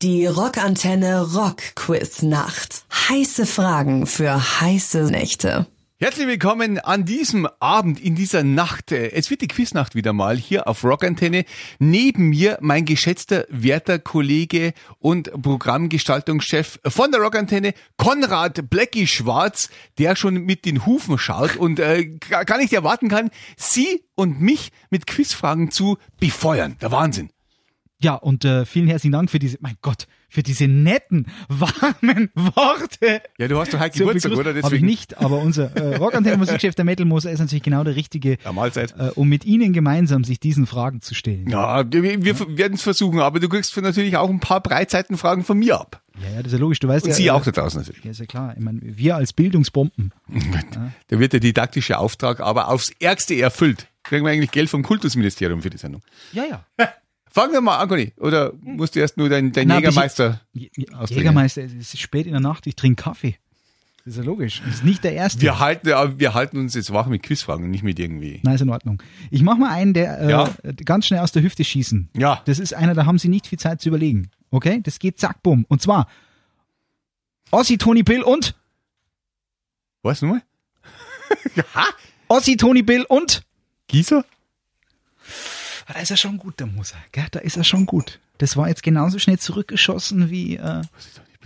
Die 0.00 0.26
Rockantenne 0.26 1.22
Rockquiz 1.34 2.22
Nacht. 2.22 2.84
Heiße 3.08 3.46
Fragen 3.46 4.06
für 4.06 4.60
heiße 4.60 5.10
Nächte. 5.10 5.66
Herzlich 5.96 6.28
willkommen 6.28 6.78
an 6.78 7.04
diesem 7.04 7.48
Abend, 7.58 7.98
in 7.98 8.14
dieser 8.14 8.44
Nacht. 8.44 8.92
Es 8.92 9.28
wird 9.28 9.40
die 9.40 9.48
Quiznacht 9.48 9.96
wieder 9.96 10.12
mal 10.12 10.36
hier 10.36 10.68
auf 10.68 10.84
Rockantenne. 10.84 11.44
Neben 11.80 12.28
mir 12.28 12.58
mein 12.60 12.84
geschätzter, 12.84 13.44
werter 13.48 13.98
Kollege 13.98 14.72
und 15.00 15.32
Programmgestaltungschef 15.42 16.78
von 16.86 17.10
der 17.10 17.20
Rockantenne, 17.20 17.74
Konrad 17.96 18.70
Blackie 18.70 19.08
Schwarz, 19.08 19.68
der 19.98 20.14
schon 20.14 20.34
mit 20.44 20.64
den 20.64 20.86
Hufen 20.86 21.18
schaut 21.18 21.56
und 21.56 21.80
äh, 21.80 22.04
gar 22.04 22.58
nicht 22.58 22.72
erwarten 22.72 23.08
kann, 23.08 23.30
Sie 23.56 24.04
und 24.14 24.40
mich 24.40 24.70
mit 24.90 25.08
Quizfragen 25.08 25.72
zu 25.72 25.98
befeuern. 26.20 26.76
Der 26.80 26.92
Wahnsinn. 26.92 27.30
Ja, 28.00 28.14
und 28.14 28.44
äh, 28.44 28.64
vielen 28.64 28.86
herzlichen 28.86 29.10
Dank 29.12 29.28
für 29.28 29.40
diese, 29.40 29.58
mein 29.60 29.74
Gott, 29.82 30.06
für 30.28 30.44
diese 30.44 30.68
netten, 30.68 31.26
warmen 31.48 32.30
Worte. 32.36 33.20
Ja, 33.38 33.48
du 33.48 33.58
hast 33.58 33.74
doch 33.74 33.80
heute 33.80 33.98
Geburtstag, 33.98 34.32
oder? 34.36 34.54
Habe 34.62 34.76
ich 34.76 34.82
nicht, 34.82 35.18
aber 35.18 35.38
unser 35.40 35.74
äh, 35.76 35.96
Rockantenne-Musikchef 35.96 36.76
der 36.76 36.84
Metal 36.84 37.06
Moser 37.06 37.32
ist 37.32 37.40
natürlich 37.40 37.64
genau 37.64 37.82
der 37.82 37.96
Richtige, 37.96 38.38
Ja, 38.44 38.52
Mahlzeit. 38.52 38.94
äh, 38.96 39.10
um 39.16 39.28
mit 39.28 39.44
Ihnen 39.44 39.72
gemeinsam 39.72 40.22
sich 40.22 40.38
diesen 40.38 40.66
Fragen 40.66 41.00
zu 41.00 41.16
stellen. 41.16 41.48
Ja, 41.48 41.90
wir, 41.92 42.24
wir 42.24 42.38
werden 42.56 42.74
es 42.74 42.82
versuchen, 42.82 43.18
aber 43.18 43.40
du 43.40 43.48
kriegst 43.48 43.76
natürlich 43.76 44.16
auch 44.16 44.30
ein 44.30 44.38
paar 44.38 44.60
Breitseitenfragen 44.62 45.42
von 45.42 45.58
mir 45.58 45.80
ab. 45.80 46.00
Ja, 46.22 46.30
ja, 46.30 46.36
das 46.38 46.46
ist 46.48 46.52
ja 46.52 46.58
logisch. 46.60 46.78
Du 46.78 46.86
weißt 46.86 47.04
Und 47.04 47.10
ja, 47.10 47.16
Sie 47.16 47.26
äh, 47.26 47.30
auch 47.30 47.42
da 47.44 47.50
draußen 47.50 47.80
natürlich. 47.80 48.04
Ja, 48.04 48.12
ist 48.12 48.20
ja 48.20 48.26
klar. 48.26 48.54
Ich 48.56 48.62
meine, 48.62 48.78
wir 48.82 49.16
als 49.16 49.32
Bildungsbomben. 49.32 50.12
Da 51.08 51.18
wird 51.18 51.32
der 51.32 51.40
didaktische 51.40 51.98
Auftrag 51.98 52.38
aber 52.40 52.68
aufs 52.68 52.92
Ärgste 53.00 53.34
erfüllt. 53.40 53.88
Kriegen 54.04 54.24
wir 54.24 54.30
eigentlich 54.30 54.52
Geld 54.52 54.70
vom 54.70 54.82
Kultusministerium 54.84 55.62
für 55.62 55.70
die 55.70 55.78
Sendung. 55.78 56.02
Ja, 56.32 56.44
ja. 56.44 56.64
Fangen 57.30 57.52
wir 57.52 57.60
mal 57.60 57.78
an, 57.78 57.88
Conny. 57.88 58.12
Oder 58.18 58.52
musst 58.62 58.94
du 58.96 59.00
erst 59.00 59.16
nur 59.16 59.28
dein, 59.28 59.52
dein 59.52 59.70
Jägermeister 59.70 60.40
Austreten. 60.92 61.14
Jägermeister, 61.14 61.62
es 61.64 61.72
ist 61.74 61.98
spät 61.98 62.26
in 62.26 62.32
der 62.32 62.40
Nacht, 62.40 62.66
ich 62.66 62.76
trinke 62.76 63.02
Kaffee. 63.02 63.36
Das 64.04 64.14
ist 64.14 64.20
ja 64.20 64.24
logisch. 64.24 64.62
Das 64.64 64.76
ist 64.76 64.84
nicht 64.84 65.04
der 65.04 65.12
erste. 65.12 65.42
Wir 65.42 65.58
halten, 65.58 65.86
wir 66.18 66.32
halten 66.32 66.56
uns 66.58 66.74
jetzt 66.74 66.92
wach 66.94 67.06
mit 67.08 67.22
Quizfragen 67.22 67.64
und 67.66 67.70
nicht 67.70 67.82
mit 67.82 67.98
irgendwie. 67.98 68.40
Nein, 68.42 68.54
ist 68.54 68.62
in 68.62 68.70
Ordnung. 68.70 69.02
Ich 69.30 69.42
mache 69.42 69.58
mal 69.58 69.70
einen, 69.70 69.92
der 69.92 70.20
äh, 70.20 70.30
Ja. 70.30 70.50
ganz 70.84 71.06
schnell 71.06 71.20
aus 71.20 71.32
der 71.32 71.42
Hüfte 71.42 71.62
schießen. 71.62 72.08
Ja. 72.16 72.40
Das 72.46 72.58
ist 72.58 72.72
einer, 72.72 72.94
da 72.94 73.04
haben 73.04 73.18
Sie 73.18 73.28
nicht 73.28 73.46
viel 73.46 73.58
Zeit 73.58 73.82
zu 73.82 73.90
überlegen. 73.90 74.30
Okay? 74.50 74.80
Das 74.82 74.98
geht 74.98 75.18
zack, 75.20 75.42
bumm. 75.42 75.66
Und 75.68 75.82
zwar 75.82 76.08
Ossi, 77.50 77.76
Tony 77.76 78.02
Bill 78.02 78.22
und 78.22 78.54
Was 80.02 80.22
nochmal? 80.22 80.42
ja. 81.54 81.64
Ossi, 82.28 82.56
Tony 82.56 82.82
Bill 82.82 83.04
und 83.08 83.42
Gießer? 83.88 84.24
Ah, 85.88 85.94
da 85.94 86.00
ist 86.00 86.10
er 86.10 86.18
schon 86.18 86.36
gut, 86.36 86.60
der 86.60 86.66
Musa. 86.66 86.96
Gell? 87.12 87.26
Da 87.30 87.40
ist 87.40 87.56
er 87.56 87.64
schon 87.64 87.86
gut. 87.86 88.20
Das 88.36 88.56
war 88.56 88.68
jetzt 88.68 88.82
genauso 88.82 89.18
schnell 89.18 89.38
zurückgeschossen 89.38 90.30
wie 90.30 90.56
äh, 90.56 90.82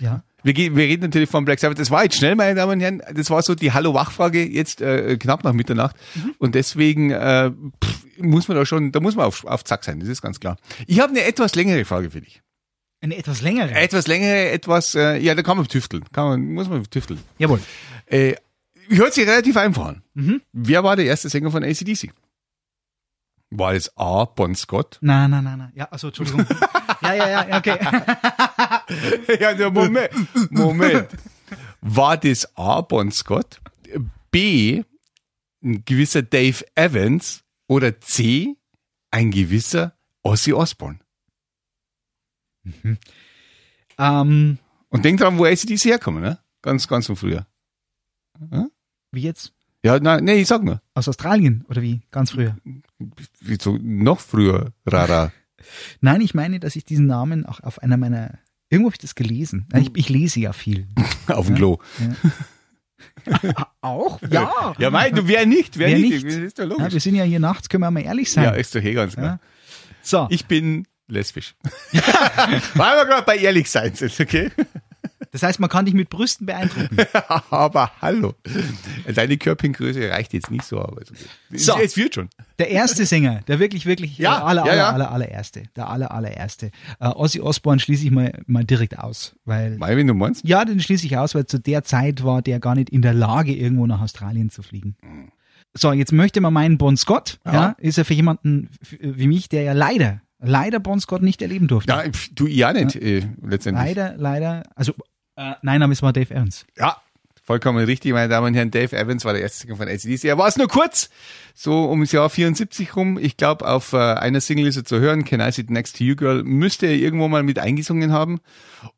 ja. 0.00 0.24
Wir, 0.42 0.52
gehen, 0.52 0.74
wir 0.74 0.84
reden 0.84 1.02
natürlich 1.02 1.30
von 1.30 1.44
Black 1.44 1.60
Sabbath. 1.60 1.78
Das 1.78 1.92
war 1.92 2.02
jetzt 2.02 2.16
schnell, 2.16 2.34
meine 2.34 2.56
Damen 2.56 2.72
und 2.72 2.80
Herren. 2.80 3.02
Das 3.14 3.30
war 3.30 3.40
so 3.42 3.54
die 3.54 3.70
Hallo-Wach-Frage 3.72 4.44
jetzt 4.44 4.80
äh, 4.80 5.16
knapp 5.16 5.44
nach 5.44 5.52
Mitternacht. 5.52 5.94
Und 6.38 6.56
deswegen 6.56 7.12
äh, 7.12 7.52
pff, 7.82 8.04
muss 8.18 8.48
man 8.48 8.56
da 8.56 8.66
schon, 8.66 8.90
da 8.90 8.98
muss 8.98 9.14
man 9.14 9.26
auf, 9.26 9.44
auf 9.44 9.62
Zack 9.62 9.84
sein, 9.84 10.00
das 10.00 10.08
ist 10.08 10.20
ganz 10.20 10.40
klar. 10.40 10.56
Ich 10.88 10.98
habe 10.98 11.10
eine 11.10 11.22
etwas 11.22 11.54
längere 11.54 11.84
Frage 11.84 12.10
für 12.10 12.20
dich. 12.20 12.42
Eine 13.00 13.16
etwas 13.16 13.42
längere. 13.42 13.70
Etwas 13.72 14.08
längere, 14.08 14.50
etwas, 14.50 14.96
äh, 14.96 15.18
ja, 15.18 15.36
da 15.36 15.42
kann 15.42 15.56
man 15.56 15.68
tüfteln. 15.68 16.04
Kann 16.12 16.28
man, 16.28 16.52
muss 16.52 16.68
man 16.68 16.82
tüfteln. 16.90 17.20
Jawohl. 17.38 17.60
Äh, 18.06 18.34
hört 18.88 19.14
sich 19.14 19.26
relativ 19.26 19.56
einfach 19.56 19.86
an. 19.86 20.02
Wer 20.52 20.82
war 20.82 20.96
der 20.96 21.04
erste 21.06 21.28
Sänger 21.28 21.52
von 21.52 21.62
ACDC? 21.62 22.10
War 23.54 23.74
es 23.74 23.94
A. 23.98 24.24
Bon 24.24 24.54
Scott? 24.54 24.98
Nein, 25.02 25.30
nein, 25.30 25.44
nein, 25.44 25.58
nein. 25.58 25.72
Ja, 25.74 25.84
also 25.90 26.06
Entschuldigung. 26.08 26.46
ja, 27.02 27.14
ja, 27.14 27.48
ja, 27.48 27.58
okay. 27.58 27.78
ja, 29.40 29.52
der 29.52 29.70
Moment. 29.70 30.10
Moment. 30.50 31.08
War 31.82 32.16
das 32.16 32.56
A. 32.56 32.80
Bon 32.80 33.10
Scott? 33.12 33.60
B. 34.30 34.82
Ein 35.62 35.84
gewisser 35.84 36.22
Dave 36.22 36.64
Evans? 36.74 37.44
Oder 37.68 38.00
C. 38.00 38.56
Ein 39.10 39.30
gewisser 39.30 39.98
Ozzy 40.22 40.54
Osbourne? 40.54 40.98
ähm, 43.98 44.58
Und 44.88 45.04
denk 45.04 45.20
dran, 45.20 45.36
wo 45.36 45.44
ACDC 45.44 45.84
herkommen, 45.84 46.22
ne? 46.22 46.38
Ganz, 46.62 46.88
ganz 46.88 47.06
von 47.06 47.16
früher. 47.16 47.46
wie 49.10 49.20
jetzt? 49.22 49.52
Ja, 49.84 49.98
nein, 49.98 50.24
nee, 50.24 50.34
ich 50.40 50.48
sag 50.48 50.62
nur. 50.62 50.80
Aus 50.94 51.08
Australien 51.08 51.64
oder 51.68 51.82
wie? 51.82 52.02
Ganz 52.10 52.30
früher. 52.30 52.56
Wie 53.40 53.58
so 53.60 53.78
noch 53.82 54.20
früher, 54.20 54.72
Rara. 54.86 55.32
Nein, 56.00 56.20
ich 56.20 56.34
meine, 56.34 56.58
dass 56.60 56.74
ich 56.76 56.84
diesen 56.84 57.06
Namen 57.06 57.46
auch 57.46 57.60
auf 57.60 57.80
einer 57.82 57.96
meiner. 57.96 58.38
Irgendwo 58.68 58.88
habe 58.88 58.94
ich 58.96 59.00
das 59.00 59.14
gelesen. 59.14 59.66
Ich, 59.76 59.90
ich 59.94 60.08
lese 60.08 60.40
ja 60.40 60.52
viel. 60.52 60.88
Auf 61.28 61.46
dem 61.46 61.56
Klo. 61.56 61.78
Auch? 63.80 64.20
Ja. 64.30 64.74
Ja, 64.78 64.90
mein, 64.90 65.14
du, 65.14 65.28
wer 65.28 65.46
nicht? 65.46 65.78
Wer, 65.78 65.88
Wer 65.88 65.98
nicht? 65.98 66.24
nicht? 66.24 66.36
Ist 66.38 66.58
doch 66.58 66.64
Ja, 66.64 66.70
logisch. 66.70 66.92
wir 66.94 67.00
sind 67.00 67.14
ja 67.16 67.24
hier 67.24 67.40
nachts, 67.40 67.68
können 67.68 67.82
wir 67.82 67.90
mal 67.90 68.02
ehrlich 68.02 68.32
sein. 68.32 68.44
Ja, 68.44 68.50
ist 68.52 68.74
doch 68.74 68.82
eh 68.82 68.94
ganz 68.94 69.14
klar. 69.14 69.24
Ja. 69.26 69.38
so, 70.02 70.26
Ich 70.30 70.46
bin 70.46 70.86
lesbisch. 71.06 71.54
Weil 72.74 72.96
wir 72.96 73.04
gerade 73.06 73.22
bei 73.26 73.36
ehrlich 73.36 73.70
sein 73.70 73.94
sind, 73.94 74.18
okay? 74.18 74.50
Das 75.32 75.42
heißt, 75.42 75.58
man 75.60 75.68
kann 75.68 75.84
dich 75.86 75.94
mit 75.94 76.08
Brüsten 76.10 76.46
beeindrucken. 76.46 76.96
aber 77.50 77.90
hallo. 78.00 78.34
Deine 79.12 79.36
Körpergröße 79.38 80.10
reicht 80.10 80.32
jetzt 80.34 80.50
nicht 80.50 80.64
so, 80.64 80.78
aber 80.78 80.98
okay. 81.02 81.14
So. 81.50 81.76
Es 81.82 81.96
wird 81.96 82.14
schon. 82.14 82.28
Der 82.58 82.70
erste 82.70 83.04
Sänger, 83.06 83.40
der 83.48 83.58
wirklich, 83.58 83.86
wirklich 83.86 84.18
Ja, 84.18 84.38
äh, 84.38 84.42
aller, 84.42 84.64
ja, 84.66 84.70
aller, 84.72 84.76
ja. 84.78 84.90
aller, 84.90 85.10
allererste. 85.10 85.64
Der 85.74 85.88
aller, 85.88 86.12
allererste. 86.12 86.70
Äh, 87.00 87.08
Ozzy 87.08 87.40
Osbourne 87.40 87.80
schließe 87.80 88.04
ich 88.04 88.10
mal, 88.10 88.40
mal 88.46 88.64
direkt 88.64 88.98
aus, 88.98 89.34
weil 89.44 89.78
Mal, 89.78 89.96
wenn 89.96 90.06
du 90.06 90.14
meinst. 90.14 90.46
Ja, 90.46 90.64
den 90.64 90.78
schließe 90.80 91.06
ich 91.06 91.16
aus, 91.16 91.34
weil 91.34 91.46
zu 91.46 91.58
der 91.58 91.82
Zeit 91.82 92.22
war 92.22 92.42
der 92.42 92.60
gar 92.60 92.74
nicht 92.74 92.90
in 92.90 93.02
der 93.02 93.14
Lage, 93.14 93.52
irgendwo 93.54 93.86
nach 93.86 94.00
Australien 94.00 94.50
zu 94.50 94.62
fliegen. 94.62 94.96
So, 95.74 95.92
jetzt 95.92 96.12
möchte 96.12 96.42
man 96.42 96.52
meinen 96.52 96.76
Bon 96.76 96.96
Scott, 96.98 97.40
ja, 97.46 97.52
Ja. 97.52 97.76
ist 97.78 97.96
er 97.96 98.04
für 98.04 98.12
jemanden 98.14 98.68
wie 99.00 99.26
mich, 99.26 99.48
der 99.48 99.62
ja 99.62 99.72
leider, 99.72 100.20
leider 100.38 100.78
Bon 100.80 101.00
Scott 101.00 101.22
nicht 101.22 101.40
erleben 101.40 101.66
durfte. 101.68 101.90
Ja, 101.90 102.02
du 102.34 102.46
ja 102.46 102.74
nicht, 102.74 102.96
äh, 102.96 103.22
letztendlich. 103.42 103.86
Leider, 103.86 104.14
leider, 104.18 104.64
also, 104.74 104.92
äh, 105.36 105.54
nein, 105.62 105.82
aber 105.82 105.92
es 105.92 106.02
war 106.02 106.12
Dave 106.12 106.34
Evans. 106.34 106.66
Ja, 106.76 106.96
vollkommen 107.42 107.84
richtig, 107.84 108.12
meine 108.12 108.28
Damen 108.28 108.48
und 108.48 108.54
Herren. 108.54 108.70
Dave 108.70 108.96
Evans 108.96 109.24
war 109.24 109.32
der 109.32 109.42
erste 109.42 109.58
Sänger 109.58 109.76
von 109.76 109.88
ACDC. 109.88 110.24
Er 110.24 110.38
war 110.38 110.48
es 110.48 110.56
nur 110.56 110.68
kurz, 110.68 111.10
so 111.54 111.90
ums 111.90 112.12
Jahr 112.12 112.30
74 112.30 112.94
rum. 112.96 113.18
Ich 113.20 113.36
glaube, 113.36 113.66
auf 113.66 113.92
äh, 113.92 113.96
einer 113.96 114.40
Single 114.40 114.66
ist 114.66 114.76
er 114.76 114.84
zu 114.84 115.00
hören, 115.00 115.24
Can 115.24 115.40
I 115.40 115.50
Sit 115.50 115.70
Next 115.70 115.98
to 115.98 116.04
You 116.04 116.16
Girl, 116.16 116.42
müsste 116.44 116.86
er 116.86 116.94
irgendwo 116.94 117.28
mal 117.28 117.42
mit 117.42 117.58
eingesungen 117.58 118.12
haben. 118.12 118.40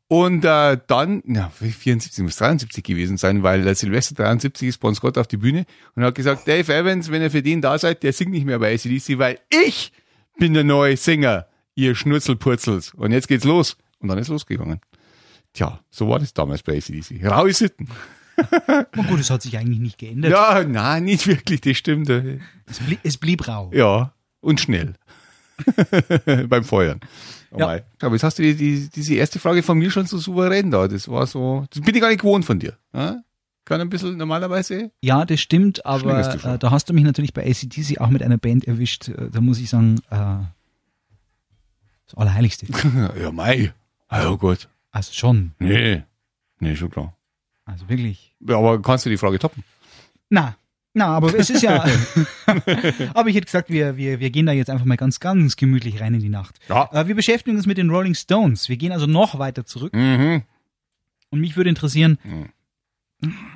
Und 0.07 0.45
äh, 0.45 0.77
dann, 0.87 1.21
na, 1.25 1.49
74 1.49 2.23
muss 2.23 2.35
73 2.37 2.83
gewesen 2.83 3.17
sein, 3.17 3.43
weil 3.43 3.67
äh, 3.67 3.75
Silvester 3.75 4.15
73 4.15 4.69
ist 4.69 4.77
Bon 4.77 4.93
Scott 4.93 5.17
auf 5.17 5.27
die 5.27 5.37
Bühne 5.37 5.65
und 5.95 6.03
hat 6.03 6.15
gesagt, 6.15 6.47
Dave 6.47 6.73
Evans, 6.73 7.11
wenn 7.11 7.21
ihr 7.21 7.31
für 7.31 7.41
den 7.41 7.61
da 7.61 7.77
seid, 7.77 8.03
der 8.03 8.13
singt 8.13 8.31
nicht 8.31 8.45
mehr 8.45 8.59
bei 8.59 8.73
ACDC, 8.73 9.17
weil 9.17 9.39
ich 9.49 9.91
bin 10.37 10.53
der 10.53 10.63
neue 10.63 10.97
Sänger, 10.97 11.47
ihr 11.73 11.95
Schnurzelpurzels. 11.95 12.93
Und 12.93 13.11
jetzt 13.11 13.27
geht's 13.27 13.43
los. 13.43 13.77
Und 13.99 14.09
dann 14.09 14.17
ist 14.19 14.27
losgegangen. 14.27 14.81
Tja, 15.55 15.79
so 15.89 16.09
war 16.09 16.19
das 16.19 16.33
damals 16.33 16.61
bei 16.63 16.77
ACDC. 16.77 17.25
Raue 17.25 17.53
Sitten. 17.53 17.87
Oh 18.97 19.03
gut, 19.03 19.19
es 19.21 19.29
hat 19.29 19.41
sich 19.41 19.57
eigentlich 19.57 19.79
nicht 19.79 19.97
geändert. 19.97 20.31
Ja, 20.31 20.63
nein, 20.65 21.05
nicht 21.05 21.25
wirklich, 21.25 21.61
das 21.61 21.77
stimmt. 21.77 22.09
Es, 22.09 22.79
blieb, 22.79 22.99
es 23.03 23.17
blieb 23.17 23.47
rau. 23.47 23.71
Ja, 23.73 24.13
und 24.41 24.59
schnell. 24.59 24.95
Beim 26.49 26.65
Feuern. 26.65 26.99
Oh 27.51 27.59
Ja. 27.59 27.79
Aber 28.01 28.13
jetzt 28.15 28.23
hast 28.23 28.37
du 28.37 28.43
die, 28.43 28.55
die, 28.55 28.89
diese 28.89 29.15
erste 29.15 29.39
Frage 29.39 29.63
von 29.63 29.77
mir 29.77 29.89
schon 29.89 30.05
so 30.05 30.17
souverän 30.17 30.69
da. 30.69 30.89
Das 30.89 31.07
war 31.07 31.25
so, 31.25 31.65
das 31.69 31.81
bin 31.81 31.95
ich 31.95 32.01
gar 32.01 32.09
nicht 32.09 32.19
gewohnt 32.21 32.43
von 32.43 32.59
dir. 32.59 32.73
Ja? 32.93 33.21
Kann 33.63 33.79
ein 33.79 33.89
bisschen 33.89 34.17
normalerweise. 34.17 34.91
Ja, 35.01 35.23
das 35.23 35.39
stimmt, 35.39 35.85
aber 35.85 36.19
äh, 36.43 36.59
da 36.59 36.71
hast 36.71 36.89
du 36.89 36.93
mich 36.93 37.05
natürlich 37.05 37.33
bei 37.33 37.49
ACDC 37.49 38.01
auch 38.01 38.09
mit 38.09 38.21
einer 38.21 38.37
Band 38.37 38.65
erwischt. 38.67 39.07
Äh, 39.07 39.29
Da 39.31 39.39
muss 39.39 39.59
ich 39.59 39.69
sagen, 39.69 39.95
äh, 40.09 40.43
das 42.05 42.15
Allerheiligste. 42.15 42.67
Ja, 43.19 43.31
mei. 43.31 43.73
Oh 44.11 44.35
Gott. 44.37 44.67
Also 44.95 45.11
schon, 45.13 45.51
Nee. 45.59 46.03
Nee, 46.59 46.75
schon 46.77 46.89
klar. 46.89 47.17
also 47.65 47.89
wirklich. 47.89 48.33
Ja, 48.39 48.57
aber 48.57 48.81
kannst 48.81 49.05
du 49.05 49.09
die 49.09 49.17
Frage 49.17 49.39
toppen? 49.39 49.63
Na, 50.29 50.55
na, 50.93 51.07
aber 51.07 51.37
es 51.37 51.49
ist 51.49 51.61
ja. 51.63 51.83
aber 53.13 53.27
ich 53.29 53.35
hätte 53.35 53.45
gesagt, 53.45 53.69
wir, 53.69 53.97
wir, 53.97 54.21
wir 54.21 54.29
gehen 54.29 54.45
da 54.45 54.53
jetzt 54.53 54.69
einfach 54.69 54.85
mal 54.85 54.95
ganz, 54.95 55.19
ganz 55.19 55.57
gemütlich 55.57 55.99
rein 55.99 56.13
in 56.13 56.21
die 56.21 56.29
Nacht. 56.29 56.55
Ja. 56.69 56.89
Äh, 56.93 57.07
wir 57.07 57.15
beschäftigen 57.15 57.57
uns 57.57 57.65
mit 57.65 57.77
den 57.77 57.89
Rolling 57.89 58.15
Stones. 58.15 58.69
Wir 58.69 58.77
gehen 58.77 58.93
also 58.93 59.05
noch 59.05 59.37
weiter 59.37 59.65
zurück. 59.65 59.93
Mhm. 59.93 60.43
Und 61.29 61.41
mich 61.41 61.57
würde 61.57 61.69
interessieren, 61.69 62.17
Mhm. 62.23 62.49